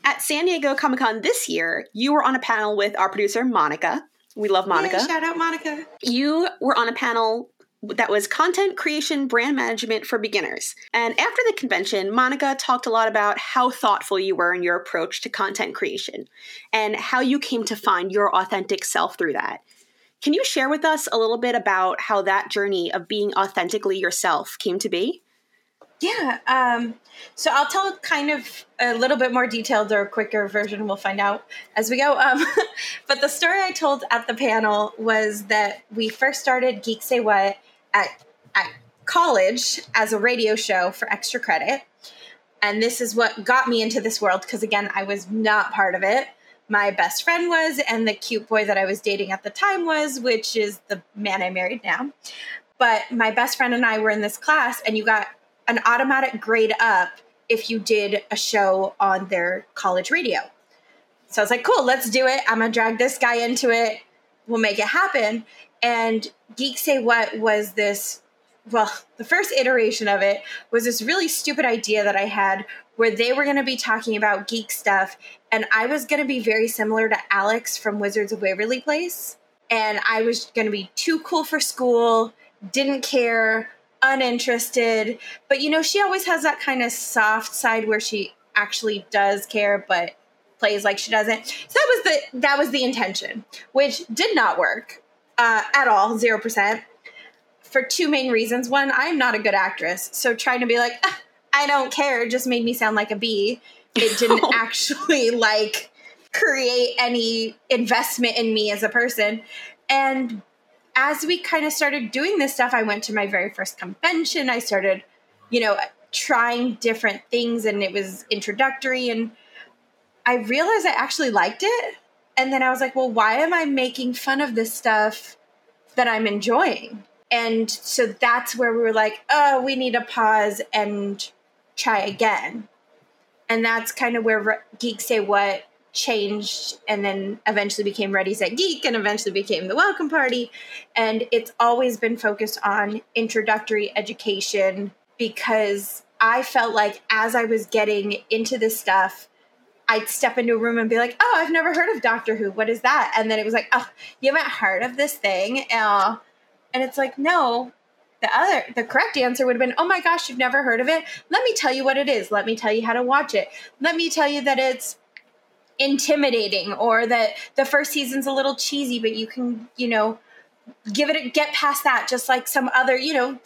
At 0.03 0.21
San 0.21 0.45
Diego 0.45 0.75
Comic 0.75 0.99
Con 0.99 1.21
this 1.21 1.49
year, 1.49 1.87
you 1.93 2.13
were 2.13 2.23
on 2.23 2.35
a 2.35 2.39
panel 2.39 2.77
with 2.77 2.97
our 2.97 3.09
producer, 3.09 3.43
Monica. 3.43 4.03
We 4.35 4.49
love 4.49 4.67
Monica. 4.67 4.97
Yeah, 4.97 5.07
shout 5.07 5.23
out 5.23 5.37
Monica. 5.37 5.85
You 6.03 6.47
were 6.61 6.77
on 6.77 6.87
a 6.87 6.93
panel 6.93 7.49
that 7.83 8.09
was 8.09 8.27
content 8.27 8.75
creation 8.75 9.27
brand 9.27 9.55
management 9.55 10.05
for 10.05 10.17
beginners. 10.17 10.75
And 10.93 11.17
after 11.19 11.41
the 11.45 11.53
convention, 11.57 12.13
Monica 12.13 12.55
talked 12.59 12.87
a 12.87 12.91
lot 12.91 13.07
about 13.07 13.37
how 13.37 13.69
thoughtful 13.69 14.19
you 14.19 14.35
were 14.35 14.53
in 14.53 14.63
your 14.63 14.75
approach 14.75 15.21
to 15.21 15.29
content 15.29 15.75
creation 15.75 16.27
and 16.73 16.95
how 16.95 17.19
you 17.19 17.39
came 17.39 17.63
to 17.65 17.75
find 17.75 18.11
your 18.11 18.35
authentic 18.35 18.83
self 18.83 19.17
through 19.17 19.33
that. 19.33 19.59
Can 20.21 20.33
you 20.33 20.43
share 20.43 20.69
with 20.69 20.83
us 20.83 21.07
a 21.11 21.17
little 21.17 21.37
bit 21.37 21.53
about 21.53 22.01
how 22.01 22.23
that 22.23 22.49
journey 22.49 22.91
of 22.91 23.07
being 23.07 23.33
authentically 23.35 23.99
yourself 23.99 24.57
came 24.57 24.79
to 24.79 24.89
be? 24.89 25.21
Yeah. 25.99 26.39
Um, 26.47 26.95
so 27.35 27.51
I'll 27.51 27.67
tell 27.67 27.97
kind 27.97 28.29
of 28.29 28.65
a 28.79 28.93
little 28.95 29.17
bit 29.17 29.33
more 29.33 29.47
detailed 29.47 29.91
or 29.91 30.05
quicker 30.05 30.47
version. 30.47 30.85
We'll 30.87 30.95
find 30.95 31.19
out 31.19 31.45
as 31.75 31.89
we 31.89 31.97
go. 31.97 32.17
Um, 32.17 32.43
but 33.07 33.21
the 33.21 33.27
story 33.27 33.61
I 33.61 33.71
told 33.71 34.03
at 34.11 34.27
the 34.27 34.35
panel 34.35 34.93
was 34.97 35.45
that 35.45 35.83
we 35.93 36.09
first 36.09 36.41
started 36.41 36.83
Geek 36.83 37.01
Say 37.01 37.19
What 37.19 37.57
at, 37.97 38.23
at 38.55 38.71
college 39.05 39.81
as 39.95 40.13
a 40.13 40.19
radio 40.19 40.55
show 40.55 40.91
for 40.91 41.11
extra 41.11 41.39
credit. 41.39 41.81
And 42.61 42.81
this 42.81 43.01
is 43.01 43.15
what 43.15 43.43
got 43.43 43.67
me 43.67 43.81
into 43.81 44.01
this 44.01 44.21
world 44.21 44.41
because, 44.41 44.63
again, 44.63 44.89
I 44.93 45.03
was 45.03 45.29
not 45.29 45.71
part 45.71 45.95
of 45.95 46.03
it. 46.03 46.27
My 46.69 46.91
best 46.91 47.23
friend 47.23 47.47
was, 47.49 47.79
and 47.89 48.07
the 48.07 48.13
cute 48.13 48.47
boy 48.47 48.65
that 48.65 48.77
I 48.77 48.85
was 48.85 48.99
dating 48.99 49.31
at 49.31 49.43
the 49.43 49.49
time 49.49 49.85
was, 49.85 50.19
which 50.19 50.55
is 50.55 50.79
the 50.89 51.01
man 51.15 51.41
I 51.41 51.49
married 51.49 51.81
now. 51.83 52.11
But 52.77 53.03
my 53.11 53.31
best 53.31 53.57
friend 53.57 53.73
and 53.73 53.85
I 53.85 53.99
were 53.99 54.09
in 54.09 54.21
this 54.21 54.37
class, 54.37 54.81
and 54.85 54.97
you 54.97 55.05
got 55.05 55.27
an 55.67 55.79
automatic 55.85 56.41
grade 56.41 56.73
up 56.79 57.09
if 57.47 57.69
you 57.69 57.79
did 57.79 58.23
a 58.31 58.35
show 58.35 58.95
on 58.99 59.27
their 59.29 59.65
college 59.75 60.11
radio. 60.11 60.39
So 61.27 61.41
I 61.41 61.43
was 61.43 61.51
like, 61.51 61.63
cool, 61.63 61.85
let's 61.85 62.09
do 62.09 62.25
it. 62.25 62.41
I'm 62.47 62.59
gonna 62.59 62.71
drag 62.71 62.97
this 62.97 63.17
guy 63.17 63.35
into 63.35 63.69
it. 63.69 63.99
We'll 64.47 64.61
make 64.61 64.79
it 64.79 64.87
happen. 64.87 65.45
And 65.81 66.31
Geek 66.55 66.77
Say 66.77 66.99
What 66.99 67.37
was 67.39 67.73
this, 67.73 68.21
well, 68.71 68.91
the 69.17 69.23
first 69.23 69.51
iteration 69.51 70.07
of 70.07 70.21
it 70.21 70.41
was 70.71 70.85
this 70.85 71.01
really 71.01 71.27
stupid 71.27 71.65
idea 71.65 72.03
that 72.03 72.15
I 72.15 72.25
had 72.25 72.65
where 72.95 73.15
they 73.15 73.31
were 73.31 73.45
gonna 73.45 73.63
be 73.63 73.77
talking 73.77 74.17
about 74.17 74.47
geek 74.47 74.71
stuff. 74.71 75.17
And 75.51 75.65
I 75.73 75.85
was 75.85 76.05
gonna 76.05 76.25
be 76.25 76.39
very 76.39 76.67
similar 76.67 77.07
to 77.09 77.17
Alex 77.29 77.77
from 77.77 77.99
Wizards 77.99 78.31
of 78.31 78.41
Waverly 78.41 78.81
Place. 78.81 79.37
And 79.69 79.99
I 80.09 80.23
was 80.23 80.51
gonna 80.55 80.71
be 80.71 80.89
too 80.95 81.19
cool 81.19 81.43
for 81.43 81.59
school, 81.59 82.33
didn't 82.71 83.01
care, 83.01 83.69
uninterested. 84.01 85.19
But 85.47 85.61
you 85.61 85.69
know, 85.69 85.81
she 85.81 86.01
always 86.01 86.25
has 86.25 86.43
that 86.43 86.59
kind 86.59 86.81
of 86.81 86.91
soft 86.91 87.53
side 87.53 87.87
where 87.87 87.99
she 87.99 88.33
actually 88.55 89.05
does 89.11 89.45
care, 89.45 89.85
but 89.87 90.15
plays 90.59 90.83
like 90.83 90.97
she 90.97 91.11
doesn't. 91.11 91.45
So 91.45 91.73
that 91.73 91.87
was 91.89 92.03
the 92.03 92.39
that 92.39 92.57
was 92.57 92.71
the 92.71 92.83
intention, 92.83 93.45
which 93.71 94.03
did 94.11 94.35
not 94.35 94.57
work 94.57 95.03
uh, 95.37 95.63
at 95.73 95.87
all, 95.87 96.17
zero 96.17 96.39
percent. 96.39 96.81
For 97.61 97.83
two 97.83 98.07
main 98.07 98.31
reasons. 98.31 98.69
One, 98.69 98.91
I'm 98.93 99.17
not 99.17 99.35
a 99.35 99.39
good 99.39 99.53
actress, 99.53 100.09
so 100.13 100.33
trying 100.33 100.61
to 100.61 100.65
be 100.65 100.77
like, 100.79 100.93
ah, 101.03 101.21
I 101.53 101.67
don't 101.67 101.91
care, 101.91 102.27
just 102.27 102.47
made 102.47 102.63
me 102.63 102.73
sound 102.73 102.95
like 102.95 103.11
a 103.11 103.15
bee. 103.15 103.61
It 103.95 104.17
didn't 104.19 104.43
actually 104.53 105.31
like 105.31 105.91
create 106.33 106.95
any 106.99 107.55
investment 107.69 108.37
in 108.37 108.53
me 108.53 108.71
as 108.71 108.83
a 108.83 108.89
person. 108.89 109.41
And 109.89 110.41
as 110.95 111.25
we 111.25 111.39
kind 111.39 111.65
of 111.65 111.73
started 111.73 112.11
doing 112.11 112.37
this 112.37 112.53
stuff, 112.53 112.73
I 112.73 112.83
went 112.83 113.03
to 113.05 113.13
my 113.13 113.27
very 113.27 113.49
first 113.49 113.77
convention. 113.77 114.49
I 114.49 114.59
started, 114.59 115.03
you 115.49 115.59
know, 115.59 115.77
trying 116.11 116.75
different 116.75 117.21
things 117.29 117.65
and 117.65 117.83
it 117.83 117.91
was 117.91 118.25
introductory 118.29 119.09
and 119.09 119.31
I 120.25 120.37
realized 120.37 120.85
I 120.85 120.93
actually 120.95 121.31
liked 121.31 121.63
it. 121.63 121.95
And 122.37 122.53
then 122.53 122.61
I 122.61 122.69
was 122.69 122.79
like, 122.79 122.95
well, 122.95 123.09
why 123.09 123.35
am 123.35 123.53
I 123.53 123.65
making 123.65 124.13
fun 124.13 124.41
of 124.41 124.55
this 124.55 124.73
stuff 124.73 125.35
that 125.95 126.07
I'm 126.07 126.27
enjoying? 126.27 127.03
And 127.31 127.69
so 127.69 128.05
that's 128.05 128.55
where 128.55 128.71
we 128.71 128.79
were 128.79 128.93
like, 128.93 129.21
oh, 129.29 129.61
we 129.61 129.75
need 129.75 129.93
to 129.93 130.01
pause 130.01 130.61
and 130.71 131.29
try 131.75 131.99
again. 131.99 132.67
And 133.49 133.65
that's 133.65 133.91
kind 133.91 134.15
of 134.15 134.23
where 134.23 134.65
Geek 134.79 135.01
Say 135.01 135.19
What 135.19 135.63
changed 135.93 136.77
and 136.87 137.03
then 137.03 137.39
eventually 137.47 137.83
became 137.83 138.11
Ready 138.11 138.33
Set 138.33 138.55
Geek 138.55 138.85
and 138.85 138.95
eventually 138.95 139.31
became 139.31 139.67
the 139.67 139.75
Welcome 139.75 140.09
Party. 140.09 140.51
And 140.95 141.25
it's 141.31 141.51
always 141.59 141.97
been 141.97 142.17
focused 142.17 142.59
on 142.63 143.01
introductory 143.15 143.91
education 143.97 144.91
because 145.17 146.03
I 146.21 146.43
felt 146.43 146.75
like 146.75 147.01
as 147.09 147.35
I 147.35 147.45
was 147.45 147.65
getting 147.65 148.17
into 148.29 148.57
this 148.57 148.79
stuff, 148.79 149.27
I'd 149.89 150.09
step 150.09 150.37
into 150.37 150.53
a 150.53 150.57
room 150.57 150.77
and 150.77 150.89
be 150.89 150.97
like, 150.97 151.15
"Oh, 151.19 151.33
I've 151.37 151.51
never 151.51 151.73
heard 151.73 151.95
of 151.95 152.01
Doctor 152.01 152.35
Who. 152.35 152.51
What 152.51 152.69
is 152.69 152.81
that?" 152.81 153.13
And 153.17 153.31
then 153.31 153.39
it 153.39 153.45
was 153.45 153.53
like, 153.53 153.69
"Oh, 153.73 153.87
you 154.19 154.33
haven't 154.33 154.51
heard 154.51 154.83
of 154.83 154.97
this 154.97 155.13
thing?" 155.13 155.65
Uh, 155.71 156.17
and 156.73 156.83
it's 156.83 156.97
like, 156.97 157.17
"No." 157.17 157.71
The 158.19 158.29
other, 158.35 158.65
the 158.75 158.83
correct 158.83 159.15
answer 159.15 159.45
would 159.45 159.55
have 159.55 159.59
been, 159.59 159.75
"Oh 159.77 159.85
my 159.87 160.01
gosh, 160.01 160.27
you've 160.27 160.39
never 160.39 160.63
heard 160.63 160.79
of 160.79 160.87
it? 160.87 161.03
Let 161.29 161.43
me 161.43 161.53
tell 161.53 161.71
you 161.71 161.83
what 161.83 161.97
it 161.97 162.09
is. 162.09 162.31
Let 162.31 162.47
me 162.47 162.55
tell 162.55 162.73
you 162.73 162.83
how 162.85 162.93
to 162.93 163.03
watch 163.03 163.35
it. 163.35 163.49
Let 163.79 163.95
me 163.95 164.09
tell 164.09 164.27
you 164.27 164.41
that 164.41 164.57
it's 164.57 164.97
intimidating 165.79 166.73
or 166.73 167.05
that 167.05 167.31
the 167.55 167.65
first 167.65 167.91
season's 167.91 168.25
a 168.25 168.31
little 168.31 168.55
cheesy 168.55 168.99
but 168.99 169.15
you 169.15 169.27
can 169.27 169.67
you 169.75 169.87
know 169.87 170.17
give 170.91 171.09
it 171.09 171.15
a, 171.15 171.29
get 171.29 171.53
past 171.53 171.83
that 171.83 172.07
just 172.09 172.27
like 172.27 172.47
some 172.47 172.69
other 172.73 172.97
you 172.97 173.13
know 173.13 173.37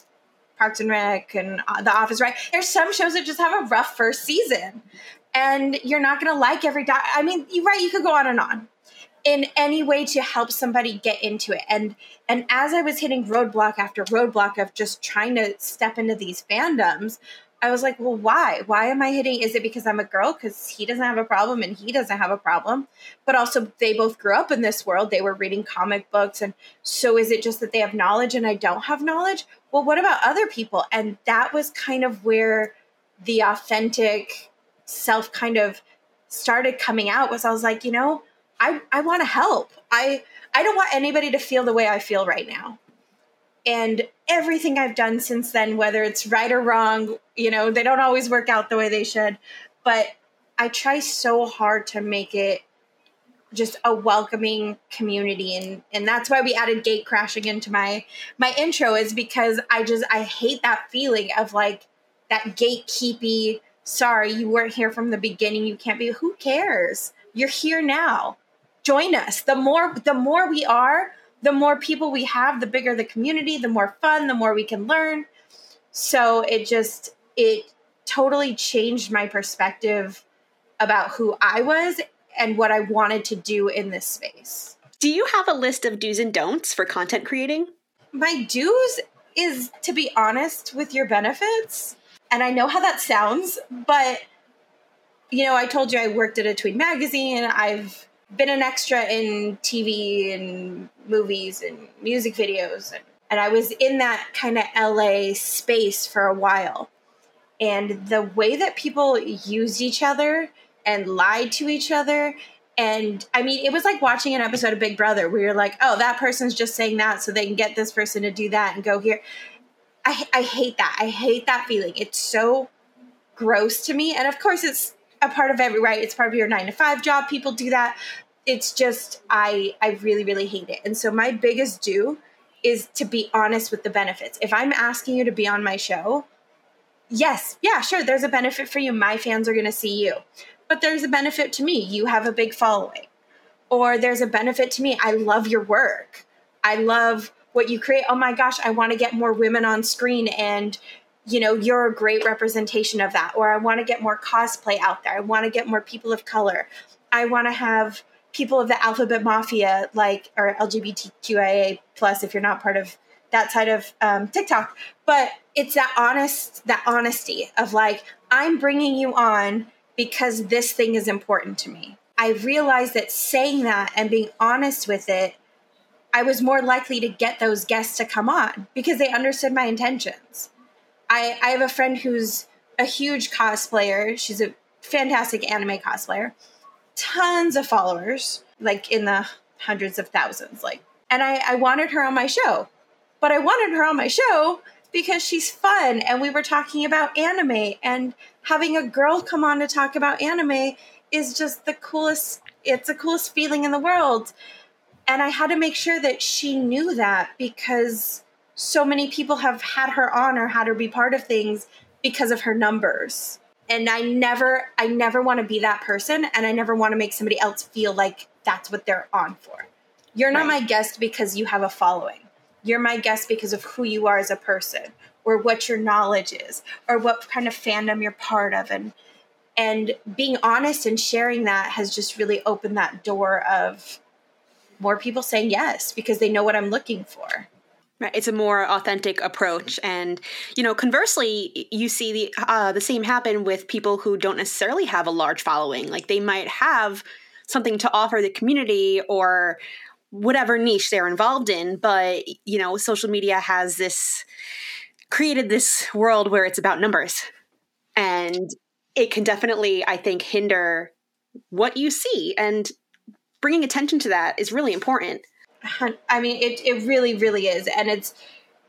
parks 0.57 0.79
and 0.79 0.89
rec 0.89 1.35
and 1.35 1.61
uh, 1.67 1.81
the 1.81 1.93
office 1.93 2.21
right 2.21 2.35
there's 2.51 2.69
some 2.69 2.93
shows 2.93 3.13
that 3.13 3.25
just 3.25 3.39
have 3.39 3.65
a 3.65 3.67
rough 3.67 3.97
first 3.97 4.23
season 4.23 4.81
and 5.33 5.79
you're 5.83 5.99
not 5.99 6.19
going 6.19 6.33
to 6.33 6.39
like 6.39 6.65
every 6.65 6.83
do- 6.83 6.93
i 7.15 7.21
mean 7.21 7.45
you're 7.49 7.63
right 7.63 7.81
you 7.81 7.89
could 7.89 8.03
go 8.03 8.15
on 8.15 8.27
and 8.27 8.39
on 8.39 8.67
in 9.23 9.45
any 9.55 9.83
way 9.83 10.03
to 10.03 10.21
help 10.21 10.51
somebody 10.51 10.97
get 10.97 11.21
into 11.23 11.53
it 11.53 11.61
and 11.69 11.95
and 12.27 12.45
as 12.49 12.73
i 12.73 12.81
was 12.81 12.99
hitting 12.99 13.25
roadblock 13.25 13.77
after 13.77 14.03
roadblock 14.05 14.57
of 14.57 14.73
just 14.73 15.01
trying 15.01 15.35
to 15.35 15.53
step 15.59 15.97
into 15.97 16.15
these 16.15 16.43
fandoms 16.49 17.19
I 17.63 17.69
was 17.69 17.83
like, 17.83 17.99
well, 17.99 18.15
why? 18.15 18.63
Why 18.65 18.87
am 18.87 19.03
I 19.03 19.11
hitting? 19.11 19.41
Is 19.41 19.53
it 19.53 19.61
because 19.61 19.85
I'm 19.85 19.99
a 19.99 20.03
girl? 20.03 20.33
Because 20.33 20.67
he 20.67 20.85
doesn't 20.85 21.03
have 21.03 21.19
a 21.19 21.23
problem 21.23 21.61
and 21.61 21.77
he 21.77 21.91
doesn't 21.91 22.17
have 22.17 22.31
a 22.31 22.37
problem. 22.37 22.87
But 23.23 23.35
also, 23.35 23.71
they 23.77 23.93
both 23.93 24.17
grew 24.17 24.35
up 24.35 24.51
in 24.51 24.61
this 24.61 24.83
world. 24.83 25.11
They 25.11 25.21
were 25.21 25.35
reading 25.35 25.63
comic 25.63 26.09
books. 26.09 26.41
And 26.41 26.55
so, 26.81 27.19
is 27.19 27.29
it 27.29 27.43
just 27.43 27.59
that 27.59 27.71
they 27.71 27.77
have 27.79 27.93
knowledge 27.93 28.33
and 28.33 28.47
I 28.47 28.55
don't 28.55 28.85
have 28.85 29.03
knowledge? 29.03 29.45
Well, 29.71 29.83
what 29.83 29.99
about 29.99 30.21
other 30.25 30.47
people? 30.47 30.85
And 30.91 31.17
that 31.25 31.53
was 31.53 31.69
kind 31.69 32.03
of 32.03 32.25
where 32.25 32.73
the 33.23 33.41
authentic 33.41 34.50
self 34.91 35.31
kind 35.31 35.57
of 35.57 35.81
started 36.27 36.79
coming 36.79 37.09
out 37.09 37.29
was 37.29 37.45
I 37.45 37.51
was 37.51 37.63
like, 37.63 37.83
you 37.83 37.91
know, 37.91 38.23
I, 38.59 38.81
I 38.91 39.01
want 39.01 39.21
to 39.21 39.25
help. 39.25 39.71
I 39.91 40.23
I 40.53 40.63
don't 40.63 40.75
want 40.75 40.93
anybody 40.93 41.31
to 41.31 41.39
feel 41.39 41.63
the 41.63 41.73
way 41.73 41.87
I 41.87 41.99
feel 41.99 42.25
right 42.25 42.47
now 42.47 42.79
and 43.65 44.07
everything 44.27 44.77
I've 44.77 44.95
done 44.95 45.19
since 45.19 45.51
then, 45.51 45.77
whether 45.77 46.03
it's 46.03 46.25
right 46.27 46.51
or 46.51 46.61
wrong, 46.61 47.17
you 47.35 47.51
know, 47.51 47.71
they 47.71 47.83
don't 47.83 47.99
always 47.99 48.29
work 48.29 48.49
out 48.49 48.69
the 48.69 48.77
way 48.77 48.89
they 48.89 49.03
should, 49.03 49.37
but 49.83 50.07
I 50.57 50.67
try 50.69 50.99
so 50.99 51.45
hard 51.45 51.87
to 51.87 52.01
make 52.01 52.33
it 52.33 52.61
just 53.53 53.77
a 53.83 53.93
welcoming 53.93 54.77
community 54.89 55.57
and 55.57 55.83
and 55.91 56.07
that's 56.07 56.29
why 56.29 56.39
we 56.39 56.53
added 56.53 56.85
gate 56.85 57.05
crashing 57.05 57.43
into 57.43 57.69
my 57.69 58.05
my 58.37 58.53
intro 58.57 58.95
is 58.95 59.11
because 59.11 59.59
I 59.69 59.83
just 59.83 60.05
I 60.09 60.23
hate 60.23 60.61
that 60.61 60.89
feeling 60.89 61.31
of 61.37 61.51
like 61.51 61.85
that 62.29 62.55
gatekeepy 62.55 63.59
sorry 63.83 64.31
you 64.31 64.49
weren't 64.49 64.73
here 64.73 64.91
from 64.91 65.09
the 65.09 65.17
beginning 65.17 65.65
you 65.65 65.75
can't 65.75 65.99
be 65.99 66.11
who 66.11 66.33
cares 66.35 67.13
you're 67.33 67.49
here 67.49 67.81
now 67.81 68.37
join 68.83 69.15
us 69.15 69.41
the 69.41 69.55
more 69.55 69.93
the 70.03 70.13
more 70.13 70.49
we 70.49 70.65
are 70.65 71.13
the 71.41 71.51
more 71.51 71.77
people 71.77 72.11
we 72.11 72.25
have, 72.25 72.59
the 72.59 72.67
bigger 72.67 72.95
the 72.95 73.03
community, 73.03 73.57
the 73.57 73.67
more 73.67 73.97
fun, 74.01 74.27
the 74.27 74.33
more 74.33 74.53
we 74.53 74.63
can 74.63 74.87
learn. 74.87 75.25
So 75.91 76.41
it 76.41 76.67
just, 76.67 77.15
it 77.35 77.65
totally 78.05 78.55
changed 78.55 79.11
my 79.11 79.27
perspective 79.27 80.23
about 80.79 81.11
who 81.11 81.35
I 81.41 81.61
was 81.61 81.99
and 82.37 82.57
what 82.57 82.71
I 82.71 82.81
wanted 82.81 83.25
to 83.25 83.35
do 83.35 83.67
in 83.67 83.89
this 83.89 84.05
space. 84.05 84.77
Do 84.99 85.09
you 85.09 85.25
have 85.33 85.47
a 85.47 85.53
list 85.53 85.83
of 85.85 85.99
do's 85.99 86.19
and 86.19 86.33
don'ts 86.33 86.73
for 86.73 86.85
content 86.85 87.25
creating? 87.25 87.67
My 88.11 88.43
do's 88.47 88.99
is 89.35 89.71
to 89.81 89.93
be 89.93 90.11
honest 90.15 90.75
with 90.75 90.93
your 90.93 91.07
benefits. 91.07 91.95
And 92.31 92.41
I 92.41 92.51
know 92.51 92.67
how 92.67 92.79
that 92.79 93.01
sounds, 93.01 93.59
but 93.69 94.21
you 95.31 95.45
know, 95.45 95.55
I 95.55 95.65
told 95.65 95.91
you 95.91 95.99
I 95.99 96.07
worked 96.07 96.37
at 96.37 96.45
a 96.45 96.53
tween 96.53 96.77
magazine. 96.77 97.45
I've 97.45 98.07
been 98.35 98.49
an 98.49 98.61
extra 98.61 99.03
in 99.03 99.57
TV 99.57 100.33
and 100.33 100.89
movies 101.07 101.61
and 101.61 101.87
music 102.01 102.35
videos. 102.35 102.91
And, 102.91 103.01
and 103.29 103.39
I 103.39 103.49
was 103.49 103.71
in 103.71 103.97
that 103.99 104.27
kind 104.33 104.57
of 104.57 104.65
LA 104.77 105.33
space 105.33 106.05
for 106.05 106.27
a 106.27 106.33
while. 106.33 106.89
And 107.59 108.07
the 108.07 108.23
way 108.23 108.55
that 108.55 108.75
people 108.75 109.17
used 109.19 109.81
each 109.81 110.01
other 110.01 110.49
and 110.85 111.07
lied 111.07 111.51
to 111.53 111.69
each 111.69 111.91
other. 111.91 112.35
And 112.77 113.25
I 113.33 113.43
mean, 113.43 113.65
it 113.65 113.71
was 113.71 113.83
like 113.83 114.01
watching 114.01 114.33
an 114.33 114.41
episode 114.41 114.73
of 114.73 114.79
Big 114.79 114.97
Brother 114.97 115.29
where 115.29 115.41
you're 115.41 115.53
like, 115.53 115.75
oh, 115.81 115.97
that 115.97 116.17
person's 116.17 116.55
just 116.55 116.75
saying 116.75 116.97
that 116.97 117.21
so 117.21 117.31
they 117.31 117.45
can 117.45 117.55
get 117.55 117.75
this 117.75 117.91
person 117.91 118.23
to 118.23 118.31
do 118.31 118.49
that 118.49 118.75
and 118.75 118.83
go 118.83 118.99
here. 118.99 119.21
I, 120.05 120.27
I 120.33 120.41
hate 120.41 120.77
that. 120.77 120.97
I 120.99 121.07
hate 121.07 121.45
that 121.45 121.65
feeling. 121.67 121.93
It's 121.95 122.17
so 122.17 122.69
gross 123.35 123.85
to 123.85 123.93
me. 123.93 124.15
And 124.15 124.27
of 124.27 124.39
course, 124.39 124.63
it's 124.63 124.93
a 125.21 125.29
part 125.29 125.51
of 125.51 125.59
every 125.59 125.79
right? 125.79 126.01
It's 126.01 126.15
part 126.15 126.29
of 126.29 126.35
your 126.35 126.47
nine 126.47 126.65
to 126.65 126.71
five 126.71 127.01
job. 127.01 127.27
People 127.27 127.51
do 127.51 127.69
that. 127.69 127.97
It's 128.45 128.73
just 128.73 129.21
i 129.29 129.75
i 129.81 129.91
really 130.01 130.23
really 130.23 130.47
hate 130.47 130.69
it. 130.69 130.79
And 130.83 130.97
so 130.97 131.11
my 131.11 131.31
biggest 131.31 131.81
do 131.81 132.17
is 132.63 132.87
to 132.95 133.05
be 133.05 133.29
honest 133.33 133.71
with 133.71 133.83
the 133.83 133.89
benefits. 133.89 134.39
If 134.41 134.53
i'm 134.53 134.73
asking 134.73 135.17
you 135.17 135.23
to 135.25 135.31
be 135.31 135.47
on 135.47 135.63
my 135.63 135.77
show 135.77 136.25
yes 137.09 137.57
yeah 137.61 137.81
sure 137.81 138.03
there's 138.03 138.23
a 138.23 138.29
benefit 138.29 138.67
for 138.69 138.79
you. 138.79 138.93
My 138.93 139.17
fans 139.17 139.47
are 139.47 139.53
going 139.53 139.65
to 139.65 139.71
see 139.71 140.03
you. 140.03 140.15
But 140.67 140.81
there's 140.81 141.03
a 141.03 141.07
benefit 141.07 141.51
to 141.53 141.63
me. 141.63 141.81
You 141.81 142.05
have 142.05 142.25
a 142.25 142.31
big 142.31 142.53
following. 142.53 143.07
Or 143.69 143.97
there's 143.97 144.21
a 144.21 144.27
benefit 144.27 144.71
to 144.71 144.81
me. 144.81 144.97
I 145.01 145.11
love 145.11 145.47
your 145.47 145.63
work. 145.63 146.25
I 146.63 146.75
love 146.75 147.31
what 147.53 147.69
you 147.69 147.79
create. 147.79 148.05
Oh 148.09 148.15
my 148.15 148.33
gosh, 148.33 148.59
I 148.63 148.71
want 148.71 148.91
to 148.91 148.97
get 148.97 149.13
more 149.13 149.33
women 149.33 149.65
on 149.65 149.83
screen 149.83 150.27
and 150.29 150.77
you 151.25 151.39
know, 151.39 151.53
you're 151.53 151.85
a 151.85 151.93
great 151.93 152.25
representation 152.25 152.99
of 152.99 153.13
that. 153.13 153.33
Or 153.35 153.51
I 153.51 153.57
want 153.57 153.79
to 153.79 153.85
get 153.85 154.01
more 154.01 154.17
cosplay 154.17 154.79
out 154.81 155.03
there. 155.03 155.15
I 155.15 155.19
want 155.19 155.45
to 155.45 155.51
get 155.51 155.67
more 155.67 155.81
people 155.81 156.11
of 156.11 156.25
color. 156.25 156.67
I 157.11 157.25
want 157.25 157.47
to 157.47 157.51
have 157.51 158.01
people 158.33 158.59
of 158.59 158.67
the 158.67 158.83
alphabet 158.83 159.23
mafia, 159.23 159.89
like, 159.93 160.31
or 160.37 160.55
LGBTQIA 160.59 161.79
plus, 161.95 162.23
if 162.23 162.33
you're 162.33 162.41
not 162.41 162.61
part 162.61 162.77
of 162.77 162.97
that 163.31 163.51
side 163.51 163.67
of 163.67 163.93
um, 164.01 164.27
TikTok. 164.29 164.75
But 165.05 165.29
it's 165.55 165.75
that 165.75 165.93
honest, 165.97 166.65
that 166.67 166.83
honesty 166.87 167.51
of 167.57 167.73
like, 167.73 168.03
I'm 168.31 168.57
bringing 168.57 168.95
you 168.95 169.13
on 169.13 169.67
because 169.95 170.47
this 170.47 170.71
thing 170.71 170.95
is 170.95 171.07
important 171.07 171.57
to 171.59 171.69
me. 171.69 171.97
I 172.17 172.31
realize 172.31 172.93
that 172.93 173.11
saying 173.11 173.63
that 173.63 173.91
and 173.95 174.09
being 174.09 174.29
honest 174.39 174.87
with 174.87 175.09
it, 175.09 175.35
I 176.13 176.23
was 176.23 176.41
more 176.41 176.61
likely 176.61 176.99
to 176.99 177.09
get 177.09 177.39
those 177.39 177.65
guests 177.65 177.97
to 177.97 178.05
come 178.05 178.29
on 178.29 178.67
because 178.73 178.97
they 178.97 179.09
understood 179.09 179.53
my 179.53 179.65
intentions. 179.65 180.49
I, 181.09 181.37
I 181.41 181.49
have 181.49 181.61
a 181.61 181.69
friend 181.69 181.97
who's 181.97 182.47
a 182.77 182.85
huge 182.85 183.31
cosplayer. 183.31 184.17
She's 184.17 184.41
a 184.41 184.53
fantastic 184.81 185.49
anime 185.49 185.79
cosplayer, 185.79 186.33
tons 186.95 187.55
of 187.55 187.67
followers, 187.67 188.43
like 188.59 188.91
in 188.91 189.05
the 189.05 189.27
hundreds 189.59 189.99
of 189.99 190.09
thousands. 190.09 190.63
Like, 190.63 190.83
and 191.09 191.21
I, 191.21 191.41
I 191.47 191.55
wanted 191.55 191.91
her 191.91 192.03
on 192.03 192.13
my 192.13 192.27
show, 192.27 192.67
but 193.19 193.31
I 193.31 193.39
wanted 193.39 193.75
her 193.75 193.85
on 193.85 193.95
my 193.95 194.07
show 194.07 194.61
because 194.91 195.23
she's 195.23 195.49
fun 195.49 195.99
and 195.99 196.21
we 196.21 196.29
were 196.29 196.43
talking 196.43 196.85
about 196.85 197.17
anime 197.17 197.73
and 197.81 198.13
having 198.43 198.75
a 198.75 198.85
girl 198.85 199.21
come 199.21 199.43
on 199.43 199.59
to 199.59 199.67
talk 199.67 199.95
about 199.95 200.21
anime 200.21 200.75
is 201.11 201.33
just 201.37 201.65
the 201.65 201.73
coolest 201.73 202.41
it's 202.63 202.87
the 202.87 202.95
coolest 202.95 203.33
feeling 203.33 203.63
in 203.63 203.71
the 203.71 203.79
world 203.79 204.33
and 205.11 205.21
i 205.21 205.27
had 205.27 205.47
to 205.47 205.57
make 205.57 205.75
sure 205.75 206.01
that 206.01 206.21
she 206.21 206.55
knew 206.55 206.95
that 206.95 207.31
because 207.37 208.23
so 208.55 208.85
many 208.85 209.09
people 209.09 209.37
have 209.37 209.61
had 209.61 209.89
her 209.89 210.13
on 210.15 210.37
or 210.37 210.47
had 210.47 210.67
her 210.67 210.73
be 210.73 210.87
part 210.87 211.13
of 211.13 211.23
things 211.23 211.67
because 212.03 212.31
of 212.31 212.41
her 212.41 212.53
numbers. 212.53 213.39
And 213.69 213.89
i 213.89 214.01
never 214.01 214.69
i 214.77 214.87
never 214.87 215.21
want 215.21 215.39
to 215.39 215.43
be 215.43 215.59
that 215.59 215.81
person 215.81 216.25
and 216.33 216.45
i 216.45 216.51
never 216.51 216.75
want 216.75 216.91
to 216.91 216.97
make 216.97 217.13
somebody 217.13 217.39
else 217.39 217.63
feel 217.63 217.93
like 217.93 218.27
that's 218.43 218.71
what 218.71 218.85
they're 218.85 219.07
on 219.13 219.35
for. 219.35 219.67
You're 220.13 220.31
not 220.31 220.47
right. 220.47 220.61
my 220.61 220.67
guest 220.67 220.99
because 220.99 221.37
you 221.37 221.45
have 221.45 221.63
a 221.63 221.69
following. 221.69 222.19
You're 222.63 222.79
my 222.79 222.97
guest 222.97 223.27
because 223.27 223.53
of 223.53 223.63
who 223.63 223.83
you 223.83 224.07
are 224.07 224.17
as 224.17 224.29
a 224.29 224.35
person 224.35 224.87
or 225.23 225.37
what 225.37 225.69
your 225.69 225.77
knowledge 225.77 226.33
is 226.33 226.63
or 226.87 226.97
what 226.97 227.29
kind 227.29 227.47
of 227.47 227.53
fandom 227.53 228.01
you're 228.01 228.11
part 228.11 228.53
of. 228.53 228.71
And 228.71 228.93
and 229.57 229.95
being 230.15 230.37
honest 230.43 230.85
and 230.85 230.99
sharing 230.99 231.43
that 231.43 231.71
has 231.71 231.93
just 231.93 232.17
really 232.17 232.41
opened 232.45 232.77
that 232.77 233.03
door 233.03 233.45
of 233.47 233.99
more 234.81 234.97
people 234.97 235.23
saying 235.23 235.51
yes 235.51 235.91
because 235.91 236.19
they 236.19 236.29
know 236.29 236.43
what 236.43 236.55
I'm 236.55 236.69
looking 236.69 237.03
for. 237.05 237.47
Right. 237.99 238.15
It's 238.15 238.27
a 238.27 238.31
more 238.31 238.67
authentic 238.67 239.21
approach, 239.21 239.79
and 239.83 240.19
you 240.57 240.63
know, 240.63 240.73
conversely, 240.73 241.67
you 241.71 241.87
see 241.87 242.11
the 242.11 242.33
uh, 242.47 242.71
the 242.71 242.81
same 242.81 243.03
happen 243.03 243.43
with 243.43 243.67
people 243.67 243.97
who 243.99 244.17
don't 244.17 244.37
necessarily 244.37 244.85
have 244.85 245.05
a 245.05 245.11
large 245.11 245.43
following. 245.43 245.87
Like 245.87 246.07
they 246.07 246.19
might 246.19 246.47
have 246.47 247.03
something 247.47 247.77
to 247.77 247.93
offer 247.93 248.19
the 248.19 248.31
community, 248.31 249.01
or 249.07 249.59
whatever 250.11 250.57
niche 250.57 250.89
they're 250.89 251.07
involved 251.07 251.49
in 251.49 251.77
but 251.77 252.23
you 252.45 252.59
know 252.59 252.77
social 252.77 253.09
media 253.09 253.39
has 253.39 253.77
this 253.77 254.25
created 255.09 255.49
this 255.49 255.87
world 255.93 256.29
where 256.29 256.45
it's 256.45 256.59
about 256.59 256.79
numbers 256.79 257.23
and 257.95 258.49
it 258.93 259.09
can 259.09 259.23
definitely 259.23 259.85
i 259.87 259.95
think 259.95 260.21
hinder 260.21 260.91
what 261.49 261.77
you 261.77 261.89
see 261.89 262.35
and 262.37 262.71
bringing 263.41 263.63
attention 263.63 263.99
to 263.99 264.09
that 264.09 264.39
is 264.39 264.51
really 264.51 264.73
important 264.73 265.21
i 266.09 266.19
mean 266.19 266.37
it, 266.41 266.61
it 266.65 266.87
really 266.87 267.15
really 267.15 267.47
is 267.47 267.67
and 267.77 267.89
it's 267.89 268.13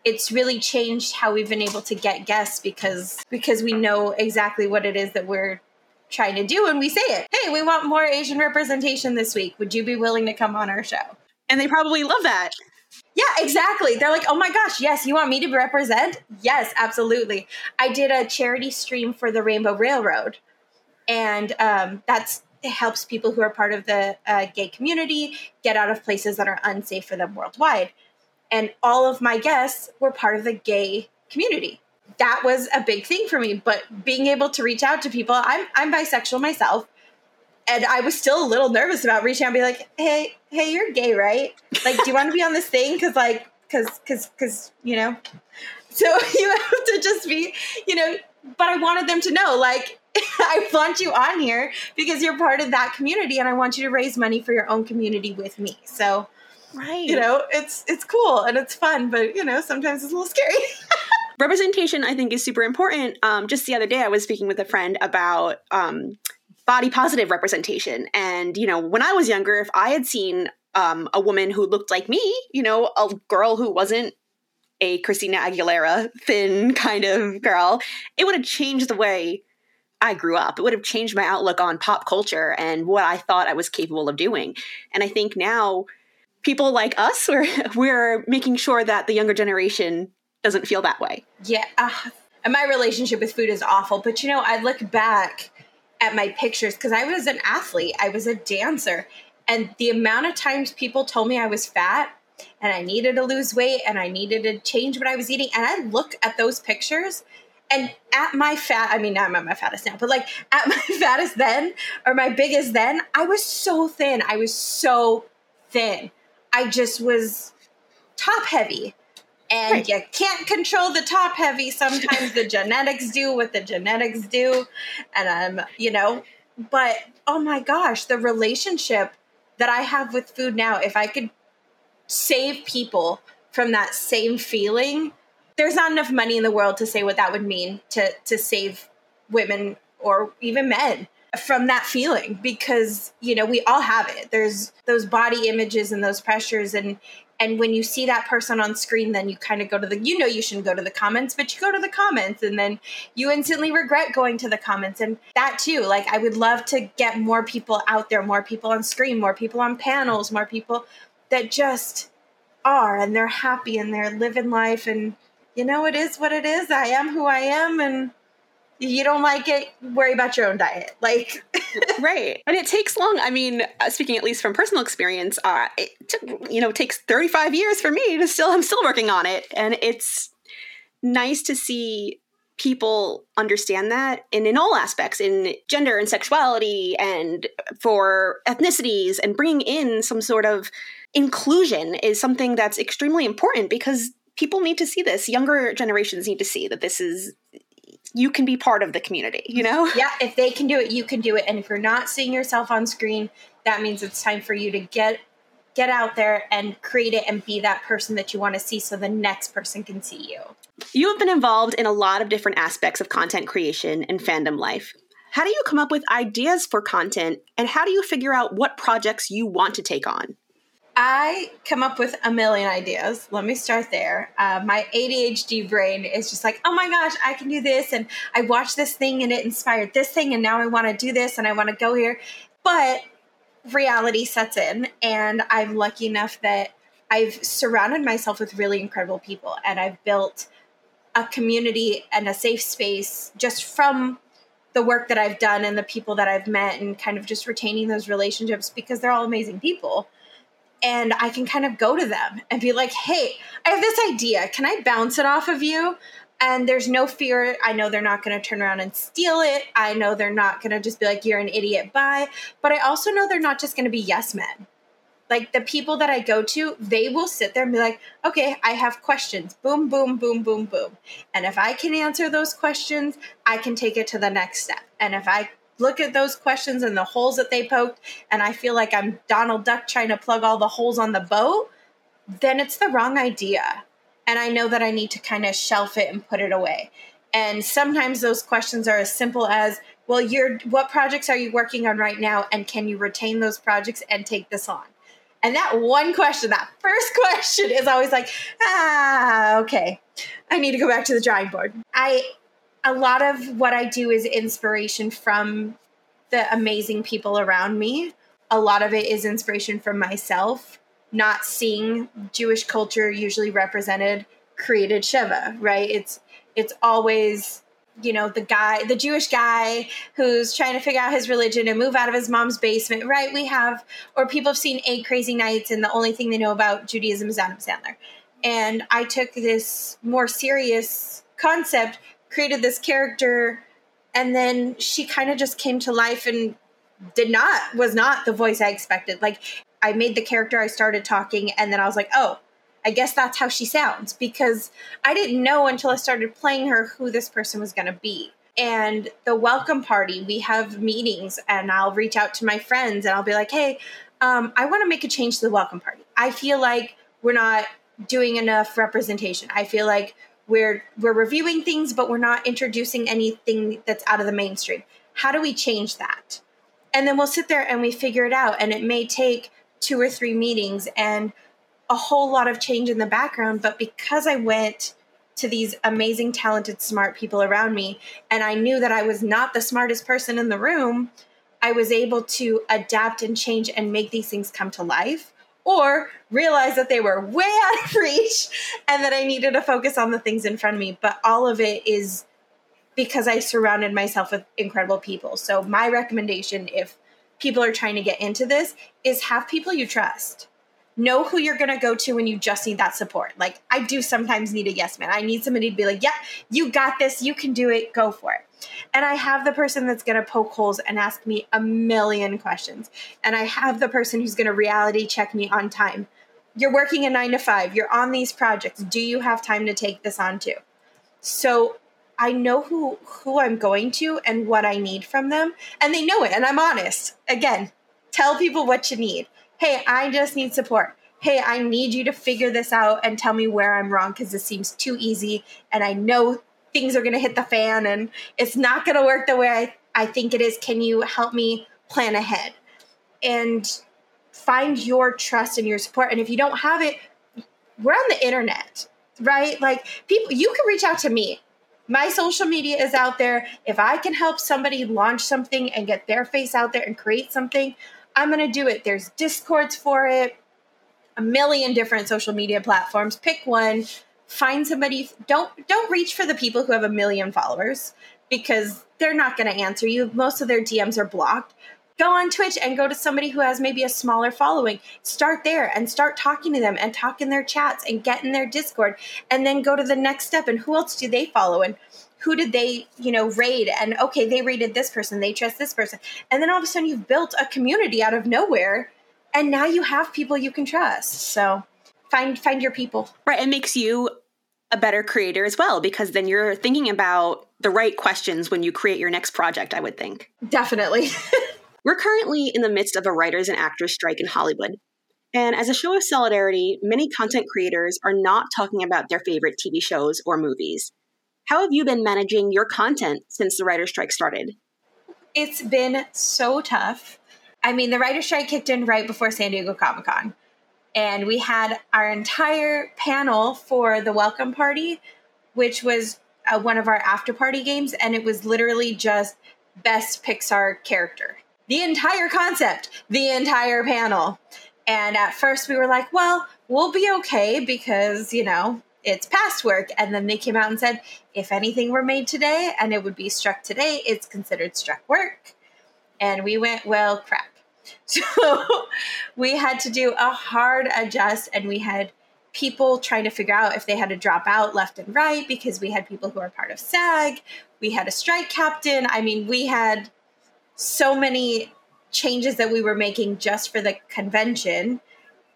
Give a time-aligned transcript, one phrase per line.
[0.04, 4.66] it's really changed how we've been able to get guests because because we know exactly
[4.66, 5.60] what it is that we're
[6.10, 9.54] trying to do and we say it hey we want more asian representation this week
[9.58, 11.16] would you be willing to come on our show
[11.52, 12.50] and they probably love that.
[13.14, 13.96] Yeah, exactly.
[13.96, 16.22] They're like, oh my gosh, yes, you want me to represent?
[16.40, 17.46] Yes, absolutely.
[17.78, 20.38] I did a charity stream for the Rainbow Railroad,
[21.06, 25.90] and um, that's helps people who are part of the uh, gay community get out
[25.90, 27.90] of places that are unsafe for them worldwide.
[28.50, 31.80] And all of my guests were part of the gay community.
[32.18, 33.54] That was a big thing for me.
[33.54, 36.86] But being able to reach out to people, I'm I'm bisexual myself
[37.68, 40.72] and I was still a little nervous about reaching out and be like, hey, hey,
[40.72, 41.54] you're gay, right?
[41.84, 42.98] Like, do you want to be on this thing?
[42.98, 45.16] Cause like, cause, cause, cause, you know,
[45.88, 46.06] so
[46.38, 47.54] you have to just be,
[47.86, 52.22] you know, but I wanted them to know, like, I want you on here because
[52.22, 54.84] you're part of that community and I want you to raise money for your own
[54.84, 55.78] community with me.
[55.84, 56.28] So,
[56.74, 57.04] right.
[57.04, 60.30] You know, it's, it's cool and it's fun, but you know, sometimes it's a little
[60.30, 60.54] scary.
[61.40, 64.60] representation i think is super important um, just the other day i was speaking with
[64.60, 66.12] a friend about um,
[66.66, 68.08] body positive representation.
[68.14, 71.66] And, you know, when I was younger, if I had seen um, a woman who
[71.66, 72.20] looked like me,
[72.52, 74.14] you know, a girl who wasn't
[74.82, 77.80] a Christina Aguilera thin kind of girl,
[78.18, 79.42] it would have changed the way
[80.02, 80.58] I grew up.
[80.58, 83.68] It would have changed my outlook on pop culture and what I thought I was
[83.68, 84.56] capable of doing.
[84.92, 85.86] And I think now
[86.42, 90.10] people like us, we're, we're making sure that the younger generation
[90.42, 91.24] doesn't feel that way.
[91.44, 91.64] Yeah.
[91.78, 91.90] Uh,
[92.44, 94.00] and my relationship with food is awful.
[94.00, 95.50] But, you know, I look back
[96.00, 99.06] at my pictures because I was an athlete, I was a dancer.
[99.46, 102.12] And the amount of times people told me I was fat
[102.60, 105.48] and I needed to lose weight and I needed to change what I was eating.
[105.54, 107.24] And I look at those pictures
[107.70, 110.76] and at my fat, I mean, I'm at my fattest now, but like at my
[110.98, 111.74] fattest then
[112.06, 114.22] or my biggest then, I was so thin.
[114.28, 115.24] I was so
[115.70, 116.10] thin.
[116.52, 117.52] I just was
[118.16, 118.94] top heavy
[119.52, 119.88] and right.
[119.88, 121.70] you can't control the top heavy.
[121.70, 124.66] Sometimes the genetics do what the genetics do,
[125.14, 126.24] and I'm, um, you know,
[126.70, 129.12] but oh my gosh, the relationship
[129.58, 131.30] that I have with food now, if I could
[132.12, 133.20] save people
[133.50, 135.12] from that same feeling,
[135.56, 138.38] there's not enough money in the world to say what that would mean to to
[138.38, 138.88] save
[139.30, 144.30] women or even men from that feeling because you know we all have it.
[144.30, 146.98] There's those body images and those pressures and
[147.40, 149.98] and when you see that person on screen then you kind of go to the
[149.98, 152.58] you know you shouldn't go to the comments but you go to the comments and
[152.58, 152.78] then
[153.14, 155.80] you instantly regret going to the comments and that too.
[155.80, 159.34] Like i would love to get more people out there more people on screen more
[159.34, 160.84] people on panels more people
[161.32, 162.10] that just
[162.64, 165.14] are and they're happy and they're living life and
[165.56, 168.12] you know it is what it is i am who i am and
[168.78, 171.42] you don't like it worry about your own diet like
[172.00, 172.42] right.
[172.46, 173.18] And it takes long.
[173.22, 176.98] I mean, uh, speaking at least from personal experience, uh, it took, you know, takes
[176.98, 179.46] 35 years for me to still, I'm still working on it.
[179.56, 180.30] And it's
[181.02, 182.20] nice to see
[182.58, 187.48] people understand that and in all aspects in gender and sexuality and
[187.80, 190.70] for ethnicities and bringing in some sort of
[191.14, 196.38] inclusion is something that's extremely important because people need to see this younger generations need
[196.38, 197.34] to see that this is
[198.14, 199.90] you can be part of the community, you know?
[199.96, 201.44] Yeah, if they can do it, you can do it.
[201.48, 203.30] And if you're not seeing yourself on screen,
[203.64, 205.20] that means it's time for you to get
[205.74, 208.78] get out there and create it and be that person that you want to see
[208.78, 210.40] so the next person can see you.
[210.92, 214.58] You have been involved in a lot of different aspects of content creation and fandom
[214.58, 214.92] life.
[215.30, 218.54] How do you come up with ideas for content and how do you figure out
[218.54, 220.36] what projects you want to take on?
[220.94, 223.26] I come up with a million ideas.
[223.30, 224.30] Let me start there.
[224.36, 227.92] Uh, my ADHD brain is just like, oh my gosh, I can do this.
[227.92, 230.34] And I watched this thing and it inspired this thing.
[230.34, 232.20] And now I want to do this and I want to go here.
[232.62, 233.00] But
[233.72, 234.88] reality sets in.
[235.00, 236.74] And I'm lucky enough that
[237.10, 240.48] I've surrounded myself with really incredible people and I've built
[241.14, 244.18] a community and a safe space just from
[244.72, 247.46] the work that I've done and the people that I've met and kind of just
[247.46, 250.08] retaining those relationships because they're all amazing people
[250.82, 253.98] and I can kind of go to them and be like, hey, I have this
[254.10, 254.48] idea.
[254.48, 255.96] Can I bounce it off of you?
[256.40, 257.56] And there's no fear.
[257.64, 259.62] I know they're not going to turn around and steal it.
[259.76, 262.26] I know they're not going to just be like, you're an idiot, bye.
[262.60, 264.66] But I also know they're not just going to be yes men.
[265.30, 268.56] Like the people that I go to, they will sit there and be like, okay,
[268.64, 269.54] I have questions.
[269.54, 270.98] Boom, boom, boom, boom, boom.
[271.32, 273.16] And if I can answer those questions,
[273.46, 274.80] I can take it to the next step.
[274.98, 275.50] And if I
[275.82, 279.18] look at those questions and the holes that they poked, and I feel like I'm
[279.28, 281.70] Donald Duck trying to plug all the holes on the boat,
[282.40, 283.84] then it's the wrong idea.
[284.26, 286.90] And I know that I need to kind of shelf it and put it away.
[287.34, 291.86] And sometimes those questions are as simple as, well, you're what projects are you working
[291.86, 292.46] on right now?
[292.52, 294.84] And can you retain those projects and take this on?
[295.42, 298.28] And that one question, that first question is always like,
[298.62, 300.00] ah, okay,
[300.50, 301.72] I need to go back to the drawing board.
[301.94, 302.22] I
[302.84, 305.76] a lot of what I do is inspiration from
[306.30, 308.12] the amazing people around me.
[308.50, 315.04] A lot of it is inspiration from myself, not seeing Jewish culture usually represented created
[315.04, 315.88] Shiva, right?
[315.88, 316.20] It's
[316.54, 317.62] it's always
[318.02, 321.78] you know the guy the jewish guy who's trying to figure out his religion and
[321.78, 323.84] move out of his mom's basement right we have
[324.16, 327.28] or people have seen eight crazy nights and the only thing they know about judaism
[327.28, 327.94] is adam sandler
[328.42, 331.98] and i took this more serious concept
[332.32, 333.62] created this character
[334.14, 336.54] and then she kind of just came to life and
[337.14, 339.20] did not was not the voice I expected.
[339.22, 339.40] Like
[339.82, 342.38] I made the character, I started talking, and then I was like, oh,
[342.84, 344.70] I guess that's how she sounds because
[345.04, 348.32] I didn't know until I started playing her who this person was going to be.
[348.56, 353.14] And the welcome party, we have meetings, and I'll reach out to my friends and
[353.14, 353.78] I'll be like, hey,
[354.20, 356.02] um, I want to make a change to the welcome party.
[356.16, 357.64] I feel like we're not
[358.08, 359.48] doing enough representation.
[359.54, 360.14] I feel like
[360.52, 364.82] we're we're reviewing things but we're not introducing anything that's out of the mainstream.
[365.14, 366.42] How do we change that?
[366.92, 369.98] And then we'll sit there and we figure it out and it may take two
[369.98, 371.32] or three meetings and
[371.88, 374.94] a whole lot of change in the background but because i went
[375.34, 377.98] to these amazing talented smart people around me
[378.30, 381.10] and i knew that i was not the smartest person in the room
[381.60, 385.32] i was able to adapt and change and make these things come to life
[385.64, 389.96] or realize that they were way out of reach and that I needed to focus
[389.98, 390.98] on the things in front of me.
[391.00, 392.24] But all of it is
[392.94, 395.36] because I surrounded myself with incredible people.
[395.36, 396.98] So, my recommendation, if
[397.38, 400.48] people are trying to get into this, is have people you trust.
[400.94, 403.32] Know who you're going to go to when you just need that support.
[403.38, 405.08] Like, I do sometimes need a yes man.
[405.10, 406.10] I need somebody to be like, yeah,
[406.50, 407.22] you got this.
[407.22, 407.94] You can do it.
[407.94, 408.46] Go for it.
[408.92, 412.38] And I have the person that's going to poke holes and ask me a million
[412.38, 412.90] questions.
[413.22, 416.08] And I have the person who's going to reality check me on time.
[416.56, 418.82] You're working a nine to five, you're on these projects.
[418.82, 420.54] Do you have time to take this on too?
[421.20, 421.76] So
[422.18, 426.04] I know who who I'm going to and what I need from them, and they
[426.04, 426.32] know it.
[426.32, 427.14] And I'm honest.
[427.28, 427.72] Again,
[428.10, 429.28] tell people what you need.
[429.58, 430.96] Hey, I just need support.
[431.20, 434.32] Hey, I need you to figure this out and tell me where I'm wrong because
[434.32, 438.10] this seems too easy, and I know things are going to hit the fan and
[438.38, 440.58] it's not going to work the way I, I think it is.
[440.60, 442.54] Can you help me plan ahead?
[443.22, 443.70] And
[444.32, 446.10] find your trust and your support.
[446.10, 446.96] And if you don't have it,
[447.80, 448.88] we're on the internet,
[449.20, 449.60] right?
[449.60, 451.40] Like people, you can reach out to me.
[451.88, 453.46] My social media is out there.
[453.66, 457.32] If I can help somebody launch something and get their face out there and create
[457.32, 457.74] something,
[458.16, 458.84] I'm going to do it.
[458.84, 460.36] There's discords for it,
[461.16, 463.16] a million different social media platforms.
[463.16, 463.84] Pick one
[464.32, 467.92] find somebody don't don't reach for the people who have a million followers
[468.30, 470.10] because they're not going to answer you.
[470.14, 471.54] Most of their DMs are blocked.
[471.98, 474.80] Go on Twitch and go to somebody who has maybe a smaller following.
[475.02, 478.32] Start there and start talking to them and talk in their chats and get in
[478.32, 478.96] their Discord
[479.30, 480.48] and then go to the next step.
[480.48, 481.60] And who else do they follow?
[481.60, 481.76] And
[482.20, 483.70] who did they, you know, raid?
[483.78, 485.98] And okay, they raided this person, they trust this person.
[486.30, 488.90] And then all of a sudden you've built a community out of nowhere
[489.34, 491.12] and now you have people you can trust.
[491.12, 491.64] So
[492.10, 493.10] find find your people.
[493.26, 493.40] Right.
[493.40, 494.08] It makes you
[494.72, 498.72] a better creator as well because then you're thinking about the right questions when you
[498.72, 500.30] create your next project, I would think.
[500.48, 501.10] Definitely.
[501.84, 504.76] We're currently in the midst of a writers and actors strike in Hollywood.
[505.34, 509.54] And as a show of solidarity, many content creators are not talking about their favorite
[509.64, 510.92] TV shows or movies.
[511.46, 514.52] How have you been managing your content since the writer's strike started?
[515.34, 517.18] It's been so tough.
[517.64, 520.34] I mean, the writer's strike kicked in right before San Diego Comic Con.
[520.94, 525.00] And we had our entire panel for the welcome party,
[525.54, 527.94] which was uh, one of our after party games.
[527.94, 529.36] And it was literally just
[529.82, 531.38] best Pixar character.
[531.68, 534.38] The entire concept, the entire panel.
[534.86, 539.64] And at first we were like, well, we'll be okay because, you know, it's past
[539.64, 539.88] work.
[539.96, 541.00] And then they came out and said,
[541.34, 545.54] if anything were made today and it would be struck today, it's considered struck work.
[546.20, 547.51] And we went, well, crap.
[548.06, 548.86] So
[549.36, 552.12] we had to do a hard adjust and we had
[552.52, 555.80] people trying to figure out if they had to drop out left and right because
[555.80, 557.40] we had people who are part of SAG.
[557.80, 559.06] We had a strike captain.
[559.08, 560.10] I mean, we had
[560.76, 561.72] so many
[562.10, 565.00] changes that we were making just for the convention.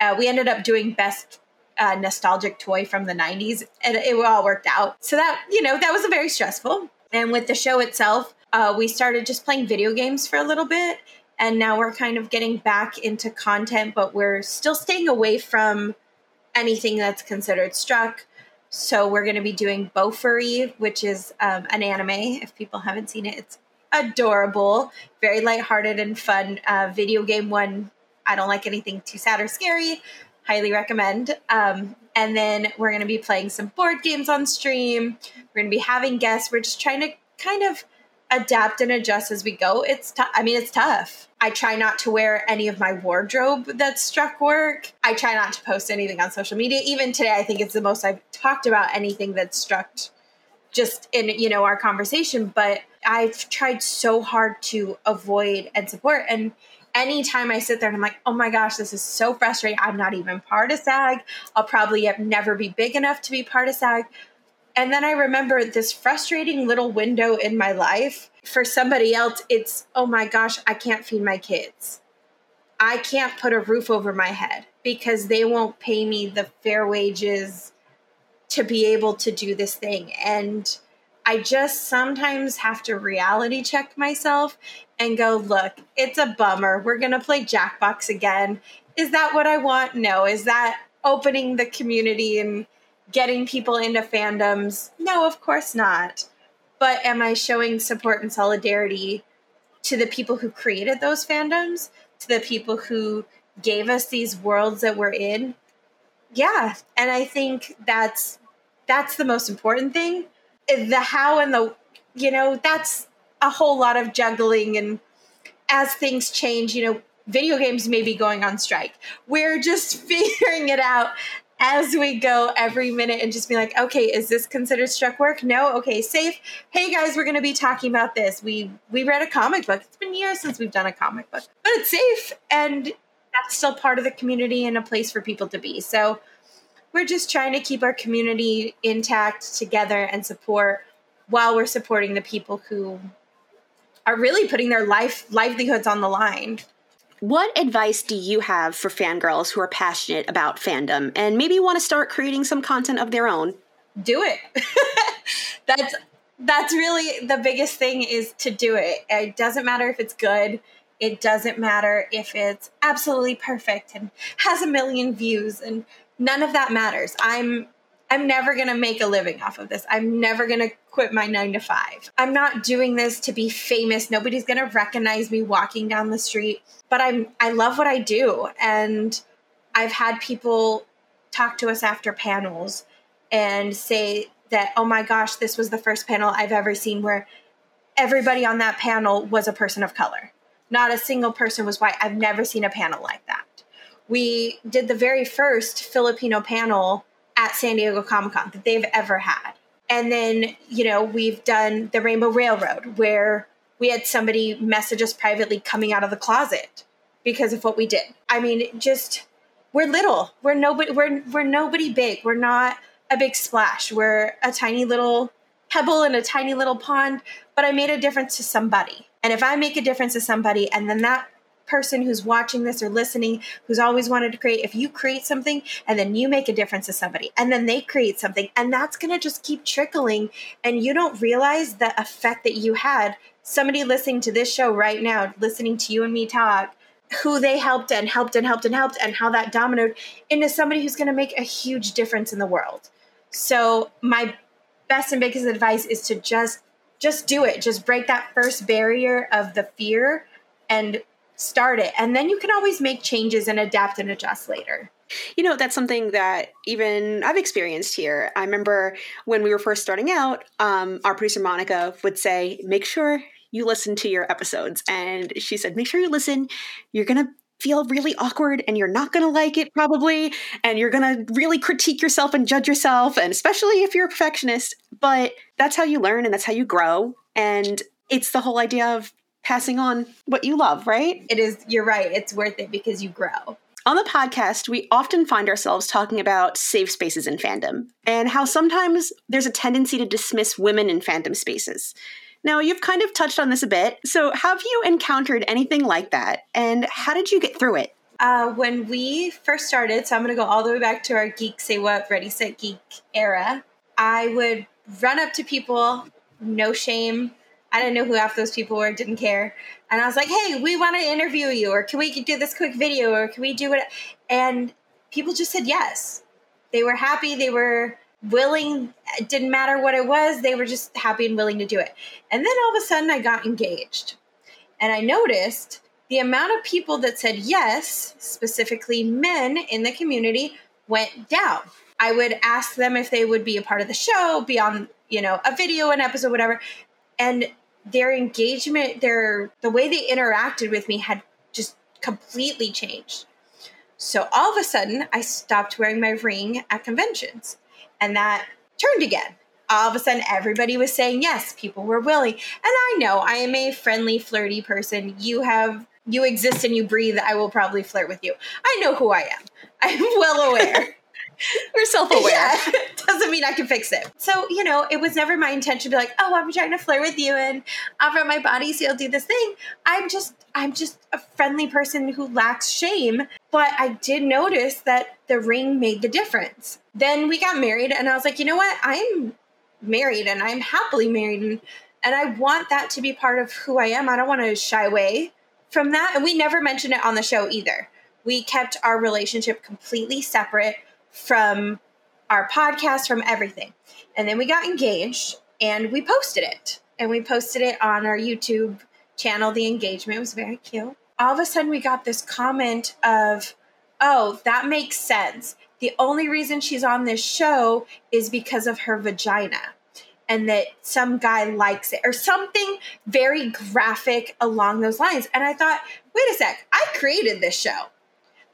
[0.00, 1.40] Uh, we ended up doing best
[1.78, 4.96] uh, nostalgic toy from the 90s and it all worked out.
[5.04, 6.88] So that, you know, that was very stressful.
[7.12, 10.66] And with the show itself, uh, we started just playing video games for a little
[10.66, 10.98] bit.
[11.38, 15.94] And now we're kind of getting back into content, but we're still staying away from
[16.54, 18.26] anything that's considered struck.
[18.70, 22.10] So we're going to be doing Bofuri, which is um, an anime.
[22.10, 23.58] If people haven't seen it, it's
[23.92, 27.90] adorable, very lighthearted and fun uh, video game one.
[28.26, 30.02] I don't like anything too sad or scary.
[30.46, 31.36] Highly recommend.
[31.48, 35.18] Um, and then we're going to be playing some board games on stream.
[35.36, 36.50] We're going to be having guests.
[36.50, 37.84] We're just trying to kind of
[38.30, 39.82] adapt and adjust as we go.
[39.82, 40.28] It's tough.
[40.34, 41.28] I mean, it's tough.
[41.40, 44.92] I try not to wear any of my wardrobe that's struck work.
[45.04, 46.80] I try not to post anything on social media.
[46.84, 49.90] Even today, I think it's the most I've talked about anything that's struck
[50.76, 56.26] just in you know our conversation but i've tried so hard to avoid and support
[56.28, 56.52] and
[56.94, 59.96] anytime i sit there and i'm like oh my gosh this is so frustrating i'm
[59.96, 61.20] not even part of sag
[61.56, 64.04] i'll probably never be big enough to be part of sag
[64.76, 69.86] and then i remember this frustrating little window in my life for somebody else it's
[69.94, 72.00] oh my gosh i can't feed my kids
[72.78, 76.86] i can't put a roof over my head because they won't pay me the fair
[76.86, 77.72] wages
[78.48, 80.12] to be able to do this thing.
[80.24, 80.78] And
[81.24, 84.56] I just sometimes have to reality check myself
[84.98, 86.80] and go, look, it's a bummer.
[86.80, 88.60] We're going to play Jackbox again.
[88.96, 89.94] Is that what I want?
[89.94, 90.24] No.
[90.24, 92.66] Is that opening the community and
[93.12, 94.90] getting people into fandoms?
[94.98, 96.28] No, of course not.
[96.78, 99.24] But am I showing support and solidarity
[99.84, 101.90] to the people who created those fandoms,
[102.20, 103.24] to the people who
[103.62, 105.54] gave us these worlds that we're in?
[106.34, 108.38] yeah and i think that's
[108.86, 110.24] that's the most important thing
[110.68, 111.74] the how and the
[112.14, 113.08] you know that's
[113.42, 114.98] a whole lot of juggling and
[115.70, 118.94] as things change you know video games may be going on strike
[119.26, 121.08] we're just figuring it out
[121.58, 125.42] as we go every minute and just be like okay is this considered struck work?
[125.42, 125.76] No?
[125.78, 126.38] Okay safe?
[126.70, 128.42] Hey guys we're going to be talking about this.
[128.42, 129.82] We we read a comic book.
[129.82, 133.74] It's been years since we've done a comic book but it's safe and that's still
[133.74, 135.80] part of the community and a place for people to be.
[135.80, 136.20] So
[136.92, 140.80] we're just trying to keep our community intact together and support
[141.28, 142.98] while we're supporting the people who
[144.06, 146.60] are really putting their life livelihoods on the line.
[147.20, 151.76] What advice do you have for fangirls who are passionate about fandom and maybe want
[151.76, 153.54] to start creating some content of their own?
[154.00, 154.38] Do it.
[155.66, 155.94] that's
[156.38, 159.06] that's really the biggest thing is to do it.
[159.08, 160.60] It doesn't matter if it's good.
[161.00, 165.86] It doesn't matter if it's absolutely perfect and has a million views and
[166.18, 167.16] none of that matters.
[167.20, 167.68] I'm
[168.10, 169.84] I'm never going to make a living off of this.
[169.90, 172.12] I'm never going to quit my 9 to 5.
[172.18, 174.10] I'm not doing this to be famous.
[174.10, 177.98] Nobody's going to recognize me walking down the street, but I'm I love what I
[177.98, 179.20] do and
[179.74, 180.86] I've had people
[181.32, 182.84] talk to us after panels
[183.30, 187.26] and say that oh my gosh, this was the first panel I've ever seen where
[187.96, 190.32] everybody on that panel was a person of color.
[190.70, 191.94] Not a single person was white.
[192.00, 193.64] I've never seen a panel like that.
[194.08, 197.04] We did the very first Filipino panel
[197.36, 199.52] at San Diego Comic Con that they've ever had.
[199.88, 203.46] And then, you know, we've done the Rainbow Railroad where
[203.78, 206.84] we had somebody message us privately coming out of the closet
[207.24, 208.14] because of what we did.
[208.28, 209.26] I mean, just
[209.72, 210.32] we're little.
[210.42, 212.24] We're nobody we're we're nobody big.
[212.24, 212.78] We're not
[213.10, 213.92] a big splash.
[213.92, 215.32] We're a tiny little
[215.68, 217.20] pebble in a tiny little pond,
[217.54, 219.06] but I made a difference to somebody.
[219.22, 221.28] And if I make a difference to somebody and then that
[221.66, 225.62] person who's watching this or listening who's always wanted to create, if you create something
[225.86, 228.96] and then you make a difference to somebody and then they create something, and that's
[228.96, 230.30] going to just keep trickling,
[230.62, 233.16] and you don't realize the effect that you had.
[233.42, 236.74] Somebody listening to this show right now, listening to you and me talk,
[237.22, 239.96] who they helped and helped and helped and helped, and how that dominoed
[240.28, 242.90] into somebody who's going to make a huge difference in the world.
[243.30, 244.34] So, my
[244.88, 246.60] best and biggest advice is to just
[246.98, 250.26] just do it just break that first barrier of the fear
[250.68, 251.02] and
[251.36, 251.92] start it.
[251.98, 254.90] And then you can always make changes and adapt and adjust later.
[255.36, 258.32] You know, that's something that even I've experienced here.
[258.34, 262.84] I remember when we were first starting out, um, our producer Monica would say, make
[262.84, 263.22] sure
[263.52, 264.82] you listen to your episodes.
[264.88, 266.48] And she said, make sure you listen.
[266.92, 267.30] You're going to
[267.60, 270.32] feel really awkward and you're not going to like it probably.
[270.64, 273.16] And you're going to really critique yourself and judge yourself.
[273.16, 274.74] And especially if you're a perfectionist.
[275.00, 277.14] But that's how you learn and that's how you grow.
[277.34, 279.12] And it's the whole idea of
[279.46, 281.24] passing on what you love, right?
[281.28, 282.10] It is, you're right.
[282.10, 283.56] It's worth it because you grow.
[283.86, 288.44] On the podcast, we often find ourselves talking about safe spaces in fandom and how
[288.44, 291.94] sometimes there's a tendency to dismiss women in fandom spaces.
[292.42, 294.00] Now, you've kind of touched on this a bit.
[294.04, 296.40] So, have you encountered anything like that?
[296.52, 297.94] And how did you get through it?
[298.18, 301.14] Uh, when we first started, so I'm going to go all the way back to
[301.14, 302.80] our Geek Say What, Ready Set Geek
[303.14, 303.64] era,
[303.96, 304.66] I would
[305.00, 306.08] run up to people,
[306.40, 307.30] no shame,
[307.76, 309.54] I didn't know who half those people were, didn't care.
[309.90, 312.54] And I was like, hey, we want to interview you, or can we do this
[312.54, 313.82] quick video, or can we do it?
[314.30, 314.72] And
[315.10, 316.22] people just said yes.
[316.72, 320.96] They were happy, they were willing, it didn't matter what it was, they were just
[320.96, 321.94] happy and willing to do it.
[322.30, 324.14] And then all of a sudden, I got engaged.
[324.80, 330.52] And I noticed the amount of people that said yes, specifically men in the community,
[330.88, 331.60] went down.
[332.00, 334.88] I would ask them if they would be a part of the show, be on,
[335.10, 336.58] you know, a video, an episode, whatever
[337.18, 337.46] and
[337.86, 341.22] their engagement their the way they interacted with me had
[341.52, 343.26] just completely changed.
[343.96, 347.58] So all of a sudden i stopped wearing my ring at conventions
[348.00, 348.46] and that
[348.78, 349.36] turned again.
[349.68, 352.34] All of a sudden everybody was saying yes people were willing.
[352.34, 355.14] And i know i am a friendly flirty person.
[355.18, 357.18] You have you exist and you breathe.
[357.18, 358.34] I will probably flirt with you.
[358.64, 359.42] I know who i am.
[359.82, 360.96] I'm well aware
[361.74, 362.24] We're self aware.
[362.26, 362.58] Yeah,
[363.06, 364.10] doesn't mean I can fix it.
[364.18, 366.78] So, you know, it was never my intention to be like, oh, I'm trying to
[366.78, 367.62] flirt with you and
[368.00, 369.54] offer my body so you'll do this thing.
[369.84, 373.22] I'm just, I'm just a friendly person who lacks shame.
[373.50, 376.78] But I did notice that the ring made the difference.
[376.94, 378.76] Then we got married, and I was like, you know what?
[378.82, 379.34] I'm
[379.82, 381.42] married and I'm happily married.
[381.42, 381.60] And,
[382.02, 384.08] and I want that to be part of who I am.
[384.08, 385.32] I don't want to shy away
[385.70, 386.12] from that.
[386.14, 387.88] And we never mentioned it on the show either.
[388.24, 390.76] We kept our relationship completely separate
[391.16, 391.80] from
[392.28, 393.72] our podcast, from everything.
[394.16, 396.80] And then we got engaged and we posted it.
[396.98, 398.80] And we posted it on our YouTube
[399.16, 399.52] channel.
[399.52, 400.96] The engagement was very cute.
[401.18, 403.54] All of a sudden, we got this comment of,
[404.00, 405.56] oh, that makes sense.
[405.78, 409.60] The only reason she's on this show is because of her vagina
[410.28, 415.28] and that some guy likes it or something very graphic along those lines.
[415.32, 415.80] And I thought,
[416.14, 417.86] wait a sec, I created this show.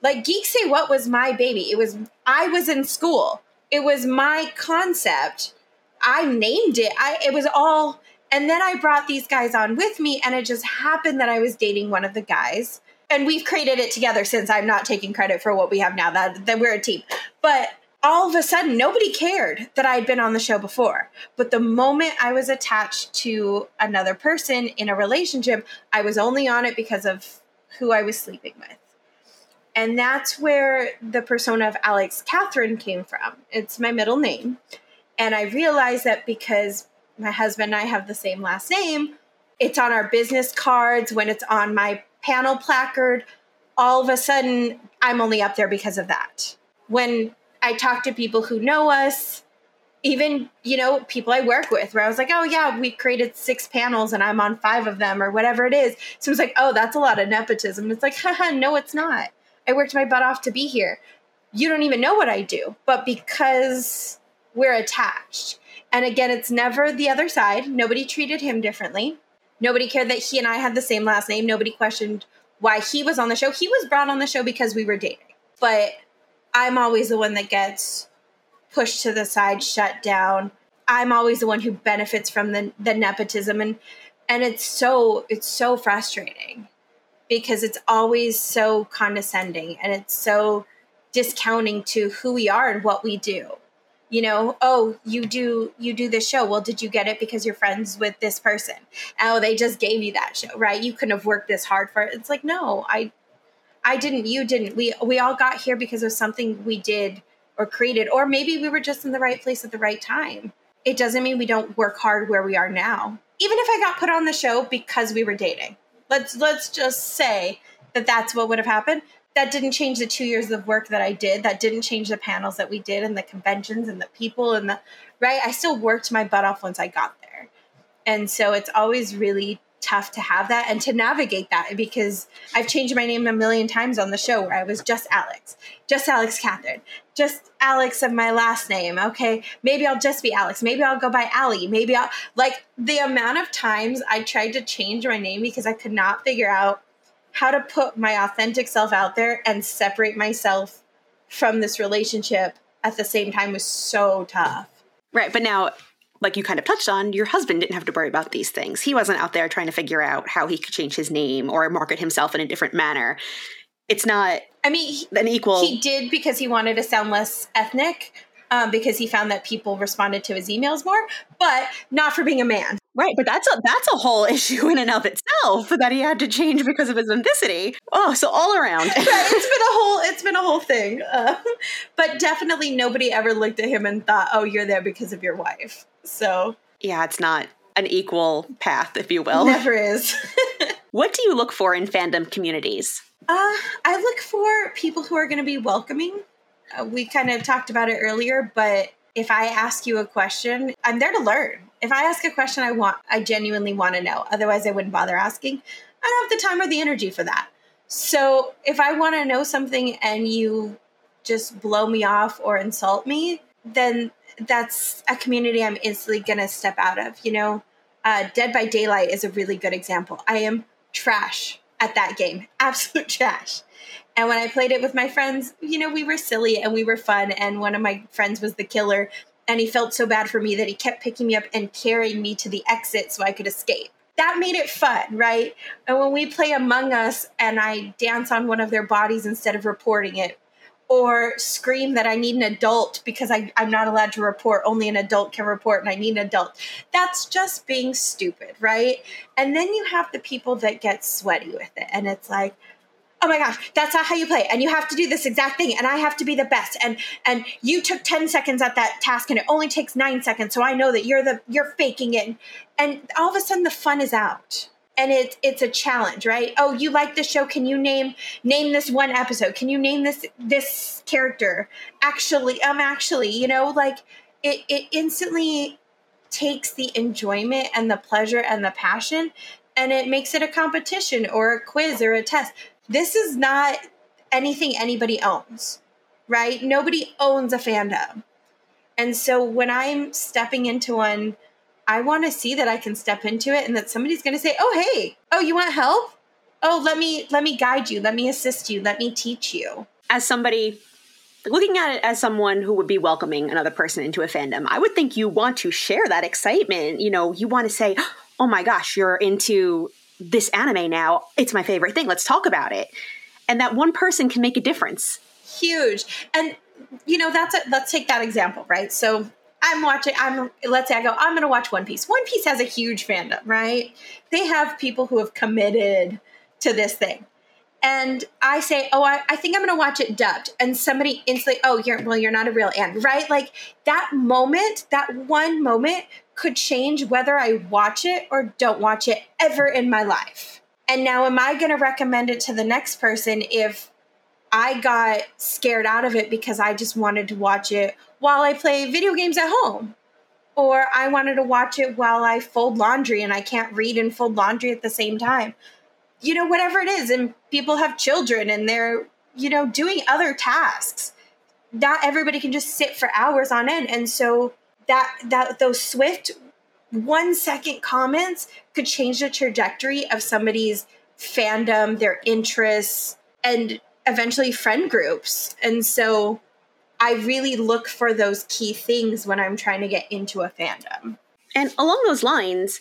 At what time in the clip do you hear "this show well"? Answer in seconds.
96.10-96.60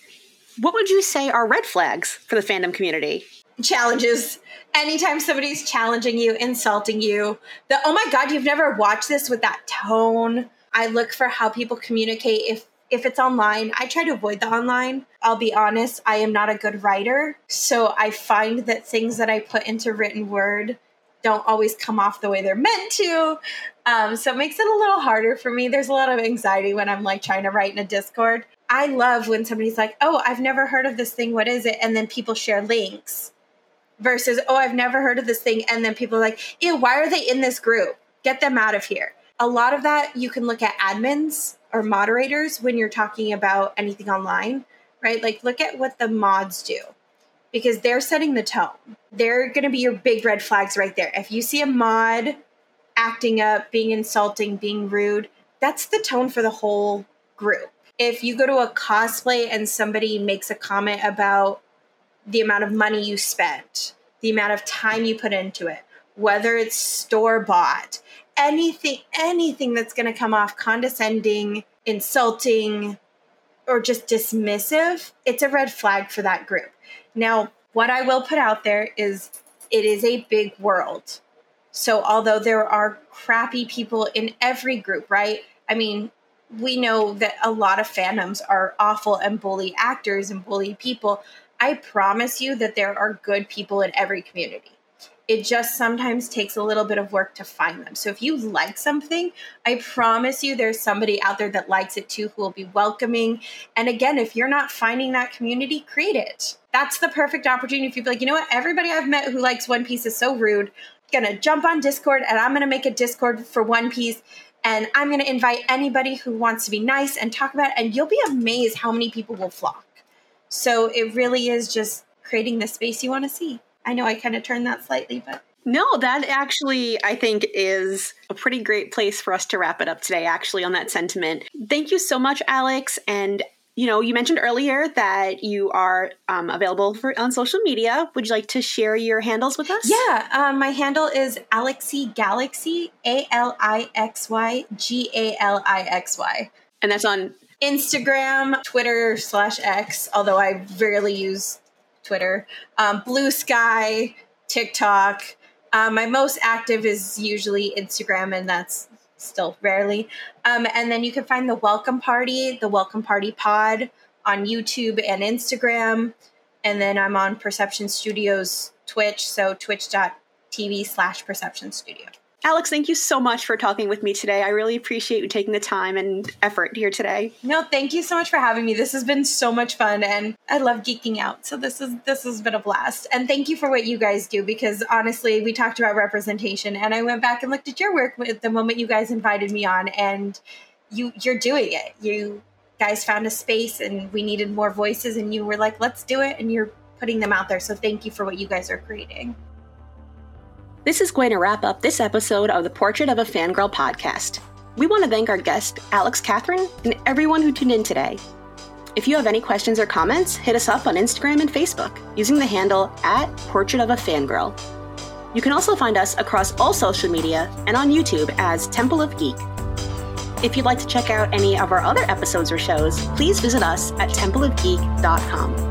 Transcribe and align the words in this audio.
what 0.60 0.76
would 0.76 0.90
you 0.90 1.02
say 1.02 1.32
are 1.32 1.48
red 1.48 1.66
flags 1.66 2.12
for 2.12 2.36
the 2.36 2.42
fandom 2.42 2.72
community? 2.72 3.24
Challenges. 3.64 4.38
Anytime 4.76 5.20
somebody's 5.20 5.68
challenging 5.68 6.20
you, 6.20 6.36
insulting 6.36 7.02
you, 7.02 7.40
the 7.68 7.80
oh 7.84 7.94
my 7.94 8.06
god, 8.12 8.30
you've 8.30 8.44
never 8.44 8.76
watched 8.76 9.08
this 9.08 9.28
with 9.28 9.42
that 9.42 9.62
tone. 9.66 10.52
I 10.72 10.86
look 10.86 11.14
for 11.14 11.28
how 11.28 11.50
people 11.50 11.76
communicate 11.76 12.42
if 12.48 12.68
if 12.92 13.08
it's 13.08 13.20
online, 13.20 13.72
I 13.80 13.88
try 13.88 14.04
to 14.04 14.12
avoid 14.12 14.42
the 14.42 14.54
online. 14.54 15.08
I'll 15.24 15.38
be 15.38 15.54
honest, 15.54 16.02
I 16.06 16.18
am 16.18 16.32
not 16.32 16.50
a 16.50 16.56
good 16.56 16.84
writer. 16.84 17.38
So 17.48 17.96
I 17.98 18.12
find 18.12 18.68
that 18.68 18.86
things 18.86 19.18
that 19.18 19.32
I 19.32 19.40
put 19.40 19.66
into 19.66 19.94
written 19.94 20.30
word 20.30 20.78
don't 21.24 21.46
always 21.48 21.76
come 21.76 22.00
off 22.00 22.22
the 22.22 22.30
way 22.30 22.42
they're 22.42 22.56
meant 22.56 22.92
to. 22.94 23.40
Um, 23.86 24.16
so 24.16 24.32
it 24.32 24.38
makes 24.38 24.60
it 24.60 24.68
a 24.68 24.78
little 24.78 25.00
harder 25.00 25.36
for 25.36 25.52
me. 25.52 25.68
There's 25.68 25.90
a 25.90 25.94
lot 25.94 26.10
of 26.10 26.20
anxiety 26.20 26.74
when 26.74 26.90
I'm 26.90 27.04
like 27.04 27.22
trying 27.22 27.44
to 27.44 27.50
write 27.50 27.72
in 27.72 27.80
a 27.80 27.84
Discord. 27.84 28.46
I 28.70 28.88
love 28.88 29.28
when 29.28 29.46
somebody's 29.46 29.78
like, 29.78 29.98
oh, 30.02 30.22
I've 30.26 30.40
never 30.40 30.68
heard 30.68 30.86
of 30.86 30.98
this 30.98 31.14
thing. 31.14 31.34
What 31.34 31.48
is 31.48 31.66
it? 31.66 31.78
And 31.82 31.96
then 31.96 32.08
people 32.08 32.34
share 32.34 32.62
links 32.62 33.34
versus, 34.00 34.40
oh, 34.48 34.56
I've 34.56 34.74
never 34.74 35.02
heard 35.02 35.20
of 35.20 35.28
this 35.28 35.42
thing. 35.42 35.64
And 35.70 35.84
then 35.84 35.94
people 35.94 36.18
are 36.18 36.22
like, 36.22 36.40
ew, 36.62 36.78
why 36.78 36.96
are 36.96 37.10
they 37.10 37.28
in 37.28 37.42
this 37.42 37.60
group? 37.60 37.98
Get 38.24 38.40
them 38.40 38.58
out 38.58 38.76
of 38.76 38.86
here. 38.86 39.14
A 39.40 39.48
lot 39.48 39.74
of 39.74 39.84
that 39.84 40.16
you 40.16 40.30
can 40.30 40.46
look 40.46 40.62
at 40.62 40.78
admins 40.78 41.58
or 41.74 41.82
moderators 41.84 42.62
when 42.62 42.78
you're 42.78 42.90
talking 42.90 43.34
about 43.34 43.74
anything 43.78 44.10
online, 44.10 44.66
right? 45.02 45.22
Like, 45.24 45.44
look 45.44 45.60
at 45.60 45.80
what 45.80 45.98
the 45.98 46.08
mods 46.08 46.62
do 46.62 46.80
because 47.52 47.80
they're 47.80 48.02
setting 48.02 48.34
the 48.34 48.44
tone. 48.44 48.96
They're 49.12 49.50
going 49.50 49.64
to 49.64 49.70
be 49.70 49.80
your 49.80 49.94
big 49.94 50.24
red 50.24 50.42
flags 50.42 50.78
right 50.78 50.96
there. 50.96 51.12
If 51.16 51.32
you 51.32 51.42
see 51.42 51.62
a 51.62 51.66
mod 51.66 52.36
acting 52.96 53.42
up, 53.42 53.72
being 53.72 53.92
insulting, 53.92 54.58
being 54.58 54.90
rude, 54.90 55.30
that's 55.60 55.86
the 55.86 56.00
tone 56.00 56.30
for 56.30 56.42
the 56.42 56.50
whole 56.50 57.06
group 57.36 57.72
if 58.02 58.24
you 58.24 58.36
go 58.36 58.48
to 58.48 58.58
a 58.58 58.68
cosplay 58.68 59.48
and 59.52 59.70
somebody 59.70 60.18
makes 60.18 60.50
a 60.50 60.56
comment 60.56 61.02
about 61.04 61.62
the 62.26 62.42
amount 62.42 62.64
of 62.64 62.72
money 62.72 63.00
you 63.00 63.16
spent, 63.16 63.94
the 64.22 64.32
amount 64.32 64.52
of 64.54 64.66
time 64.66 65.06
you 65.06 65.16
put 65.16 65.32
into 65.32 65.68
it, 65.68 65.82
whether 66.16 66.58
it's 66.58 66.76
store 66.76 67.40
bought, 67.40 68.02
anything, 68.36 68.98
anything 69.14 69.76
that's 69.76 69.94
going 69.94 70.12
to 70.12 70.18
come 70.18 70.34
off 70.34 70.58
condescending, 70.58 71.64
insulting, 71.86 72.98
or 73.68 73.80
just 73.80 74.08
dismissive, 74.08 75.12
it's 75.24 75.44
a 75.44 75.50
red 75.50 75.72
flag 75.72 76.10
for 76.10 76.24
that 76.24 76.48
group. 76.48 76.72
Now, 77.16 77.52
what 77.74 77.90
I 77.90 78.02
will 78.02 78.22
put 78.22 78.38
out 78.38 78.64
there 78.64 78.90
is 78.98 79.32
it 79.70 79.86
is 79.86 80.04
a 80.04 80.26
big 80.30 80.58
world. 80.60 81.22
So, 81.72 82.04
although 82.04 82.40
there 82.40 82.68
are 82.68 83.00
crappy 83.10 83.66
people 83.66 84.06
in 84.14 84.34
every 84.42 84.78
group, 84.78 85.10
right? 85.10 85.40
I 85.70 85.76
mean, 85.76 86.12
we 86.60 86.76
know 86.76 87.14
that 87.14 87.36
a 87.44 87.52
lot 87.52 87.80
of 87.80 87.88
fandoms 87.88 88.42
are 88.48 88.76
awful 88.78 89.16
and 89.16 89.40
bully 89.40 89.74
actors 89.78 90.30
and 90.30 90.44
bully 90.44 90.76
people. 90.76 91.24
I 91.60 91.76
promise 91.76 92.42
you 92.42 92.56
that 92.56 92.76
there 92.76 92.98
are 92.98 93.20
good 93.24 93.48
people 93.48 93.82
in 93.82 93.92
every 93.96 94.22
community. 94.22 94.72
It 95.32 95.46
just 95.46 95.78
sometimes 95.78 96.28
takes 96.28 96.58
a 96.58 96.62
little 96.62 96.84
bit 96.84 96.98
of 96.98 97.14
work 97.14 97.36
to 97.36 97.46
find 97.46 97.86
them. 97.86 97.96
So 97.96 98.10
if 98.10 98.22
you 98.22 98.36
like 98.36 98.78
something, 98.78 99.32
I 99.66 99.76
promise 99.76 100.44
you 100.44 100.58
there's 100.58 100.78
somebody 100.78 101.24
out 101.24 101.38
there 101.38 101.50
that 101.52 101.70
likes 101.70 101.96
it 101.96 102.10
too 102.10 102.28
who 102.36 102.42
will 102.42 102.52
be 102.52 102.66
welcoming. 102.74 103.40
And 103.78 103.88
again, 103.88 104.18
if 104.18 104.36
you're 104.36 104.50
not 104.50 104.72
finding 104.72 105.14
that 105.14 105.32
community, 105.32 105.86
create 105.88 106.18
it. 106.18 106.58
That's 106.74 106.98
the 106.98 107.08
perfect 107.08 107.48
opportunity 107.48 107.88
if 107.88 107.96
you 107.96 108.04
be 108.04 108.10
like, 108.10 108.20
you 108.20 108.28
know 108.28 108.34
what, 108.34 108.50
everybody 108.52 108.92
I've 108.92 109.08
met 109.08 109.32
who 109.32 109.40
likes 109.40 109.70
One 109.70 109.86
Piece 109.86 110.06
is 110.06 110.18
so 110.18 110.36
rude. 110.36 110.70
I'm 111.14 111.24
gonna 111.24 111.40
jump 111.40 111.64
on 111.64 111.80
Discord 111.80 112.24
and 112.28 112.38
I'm 112.38 112.52
gonna 112.52 112.68
make 112.68 112.86
a 112.86 112.92
Discord 112.92 113.46
for 113.46 113.64
One 113.64 113.90
Piece 113.90 114.22
and 114.66 114.90
I'm 114.96 115.08
going 115.08 115.22
to 115.22 115.30
invite 115.30 115.64
anybody 115.70 116.16
who 116.16 116.34
wants 116.34 116.66
to 116.66 116.72
be 116.72 116.80
nice 116.80 117.18
and 117.18 117.34
talk 117.34 117.54
about 117.54 117.70
it. 117.70 117.74
And 117.78 117.96
you'll 117.96 118.06
be 118.06 118.22
amazed 118.28 118.78
how 118.78 118.92
many 118.92 119.10
people 119.10 119.36
will 119.36 119.50
flock. 119.50 119.86
So 120.50 120.92
it 120.94 121.16
really 121.16 121.48
is 121.48 121.74
just 121.74 122.06
creating 122.22 122.60
the 122.60 122.68
space 122.68 123.04
you 123.04 123.10
want 123.10 123.24
to 123.24 123.30
see. 123.30 123.60
I 123.86 123.94
know 123.94 124.06
I 124.06 124.16
kind 124.16 124.36
of 124.36 124.44
turned 124.44 124.66
that 124.68 124.84
slightly, 124.86 125.24
but. 125.26 125.44
No, 125.64 125.86
that 125.98 126.26
actually, 126.28 127.04
I 127.04 127.16
think, 127.16 127.46
is 127.54 128.14
a 128.30 128.34
pretty 128.34 128.64
great 128.64 128.92
place 128.92 129.22
for 129.22 129.32
us 129.32 129.46
to 129.48 129.60
wrap 129.60 129.80
it 129.80 129.88
up 129.88 130.02
today, 130.02 130.26
actually, 130.26 130.64
on 130.64 130.72
that 130.72 130.90
sentiment. 130.90 131.44
Thank 131.70 131.92
you 131.92 132.00
so 132.00 132.18
much, 132.18 132.42
Alix. 132.48 132.98
And 133.08 133.44
you 133.76 133.88
know, 133.88 134.02
you 134.02 134.14
mentioned 134.14 134.40
earlier 134.42 134.90
that 134.96 135.44
you 135.44 135.72
are 135.72 136.12
um, 136.28 136.50
available 136.50 136.94
for 136.94 137.18
on 137.18 137.32
social 137.32 137.60
media. 137.62 138.12
Would 138.16 138.28
you 138.28 138.36
like 138.36 138.48
to 138.48 138.62
share 138.62 138.96
your 138.96 139.22
handles 139.22 139.58
with 139.58 139.72
us? 139.72 139.90
Yeah, 139.90 140.28
um, 140.34 140.60
my 140.60 140.68
handle 140.68 141.08
is 141.08 141.40
Alixy 141.52 142.14
Galaxy, 142.14 142.92
A 143.06 143.26
L 143.32 143.56
I 143.60 143.90
X 143.96 144.30
Y 144.30 144.66
G 144.76 145.10
A 145.14 145.38
L 145.40 145.64
I 145.66 145.84
X 145.84 146.18
Y, 146.18 146.52
and 146.82 146.92
that's 146.92 147.06
on 147.06 147.34
Instagram, 147.62 148.62
Twitter 148.64 149.16
slash 149.16 149.60
X. 149.62 150.10
Although 150.14 150.38
I 150.38 150.66
rarely 150.78 151.14
use 151.14 151.61
Twitter, 152.04 152.48
um, 152.78 153.04
Blue 153.06 153.32
Sky, 153.32 154.16
TikTok. 154.48 155.38
Um, 155.74 155.96
my 155.96 156.06
most 156.06 156.40
active 156.42 156.86
is 156.86 157.18
usually 157.18 157.74
Instagram, 157.78 158.38
and 158.38 158.48
that's 158.48 158.90
still 159.18 159.58
rarely. 159.62 160.10
Um, 160.46 160.68
and 160.74 160.92
then 160.92 161.04
you 161.04 161.12
can 161.12 161.24
find 161.24 161.48
the 161.48 161.56
Welcome 161.56 162.02
Party, 162.02 162.58
the 162.60 162.68
Welcome 162.68 163.04
Party 163.04 163.32
Pod 163.32 163.90
on 164.26 164.46
YouTube 164.46 165.02
and 165.08 165.22
Instagram. 165.22 166.14
And 166.64 166.82
then 166.82 166.98
I'm 166.98 167.16
on 167.16 167.36
Perception 167.36 167.88
Studios 167.88 168.74
Twitch, 168.86 169.28
so 169.28 169.54
twitch.tv 169.54 170.86
slash 170.86 171.26
perception 171.26 171.72
studio. 171.72 172.08
Alix, 172.44 172.72
thank 172.72 172.90
you 172.90 172.96
so 172.96 173.20
much 173.20 173.46
for 173.46 173.56
talking 173.56 173.88
with 173.88 174.02
me 174.02 174.14
today. 174.14 174.42
I 174.42 174.50
really 174.50 174.76
appreciate 174.76 175.22
you 175.22 175.28
taking 175.28 175.54
the 175.54 175.60
time 175.60 175.96
and 175.96 176.28
effort 176.42 176.76
here 176.76 176.90
today. 176.90 177.34
No, 177.44 177.62
thank 177.62 177.94
you 177.94 178.02
so 178.02 178.16
much 178.16 178.32
for 178.32 178.38
having 178.38 178.66
me. 178.66 178.74
This 178.74 178.94
has 178.94 179.04
been 179.04 179.24
so 179.26 179.52
much 179.52 179.76
fun 179.76 180.04
and 180.04 180.36
I 180.50 180.58
love 180.58 180.80
geeking 180.80 181.20
out. 181.20 181.46
So 181.46 181.56
this 181.56 181.80
is 181.80 181.96
this 182.08 182.24
has 182.24 182.42
been 182.42 182.56
a 182.56 182.60
blast. 182.60 183.06
And 183.14 183.28
thank 183.28 183.48
you 183.48 183.56
for 183.56 183.70
what 183.70 183.86
you 183.86 184.00
guys 184.00 184.28
do 184.28 184.42
because 184.42 184.84
honestly, 184.90 185.42
we 185.42 185.54
talked 185.54 185.78
about 185.78 185.96
representation 185.96 186.76
and 186.76 186.96
I 186.96 187.04
went 187.04 187.22
back 187.22 187.44
and 187.44 187.52
looked 187.52 187.68
at 187.68 187.80
your 187.80 187.94
work 187.94 188.16
the 188.18 188.50
moment 188.50 188.80
you 188.80 188.88
guys 188.88 189.12
invited 189.12 189.52
me 189.52 189.64
on 189.66 189.90
and 189.90 190.40
you 190.90 191.14
you're 191.22 191.38
doing 191.38 191.74
it. 191.74 191.94
You 192.02 192.42
guys 192.80 193.06
found 193.06 193.28
a 193.28 193.32
space 193.32 193.80
and 193.80 194.12
we 194.12 194.24
needed 194.24 194.52
more 194.52 194.72
voices 194.72 195.16
and 195.16 195.32
you 195.32 195.46
were 195.46 195.58
like, 195.58 195.80
"Let's 195.80 196.02
do 196.04 196.22
it." 196.22 196.38
And 196.40 196.52
you're 196.52 196.72
putting 197.00 197.20
them 197.20 197.34
out 197.34 197.50
there. 197.50 197.60
So 197.60 197.76
thank 197.76 198.04
you 198.04 198.10
for 198.10 198.26
what 198.26 198.40
you 198.40 198.48
guys 198.48 198.72
are 198.72 198.80
creating. 198.80 199.36
This 200.84 201.00
is 201.00 201.12
going 201.12 201.30
to 201.30 201.38
wrap 201.38 201.64
up 201.64 201.80
this 201.80 202.00
episode 202.00 202.50
of 202.50 202.64
the 202.64 202.70
Portrait 202.70 203.08
of 203.08 203.20
a 203.20 203.24
Fangirl 203.24 203.72
podcast. 203.72 204.40
We 204.78 204.88
want 204.88 205.04
to 205.04 205.10
thank 205.10 205.30
our 205.30 205.38
guest, 205.38 205.78
Alix 205.92 206.20
Catherine, 206.20 206.68
and 206.84 206.96
everyone 207.06 207.44
who 207.44 207.52
tuned 207.52 207.72
in 207.72 207.84
today. 207.84 208.18
If 208.96 209.08
you 209.08 209.16
have 209.16 209.28
any 209.28 209.40
questions 209.40 209.80
or 209.80 209.86
comments, 209.86 210.36
hit 210.36 210.56
us 210.56 210.68
up 210.68 210.88
on 210.88 210.96
Instagram 210.96 211.40
and 211.40 211.54
Facebook 211.54 211.96
using 212.18 212.40
the 212.40 212.48
handle 212.48 212.92
at 213.04 213.28
Portrait 213.38 213.80
of 213.80 213.92
a 213.92 213.96
Fangirl. 213.96 214.60
You 215.36 215.42
can 215.44 215.52
also 215.52 215.76
find 215.76 215.98
us 215.98 216.18
across 216.18 216.60
all 216.60 216.74
social 216.74 217.12
media 217.12 217.48
and 217.68 217.78
on 217.78 217.92
YouTube 217.92 218.34
as 218.40 218.66
Temple 218.68 219.04
of 219.04 219.16
Geek. 219.20 219.36
If 220.44 220.58
you'd 220.58 220.66
like 220.66 220.80
to 220.80 220.88
check 220.88 221.12
out 221.12 221.32
any 221.32 221.60
of 221.60 221.72
our 221.72 221.82
other 221.82 222.02
episodes 222.10 222.52
or 222.52 222.58
shows, 222.58 223.06
please 223.16 223.40
visit 223.40 223.62
us 223.62 223.92
at 224.00 224.10
templeofgeek.com. 224.10 225.71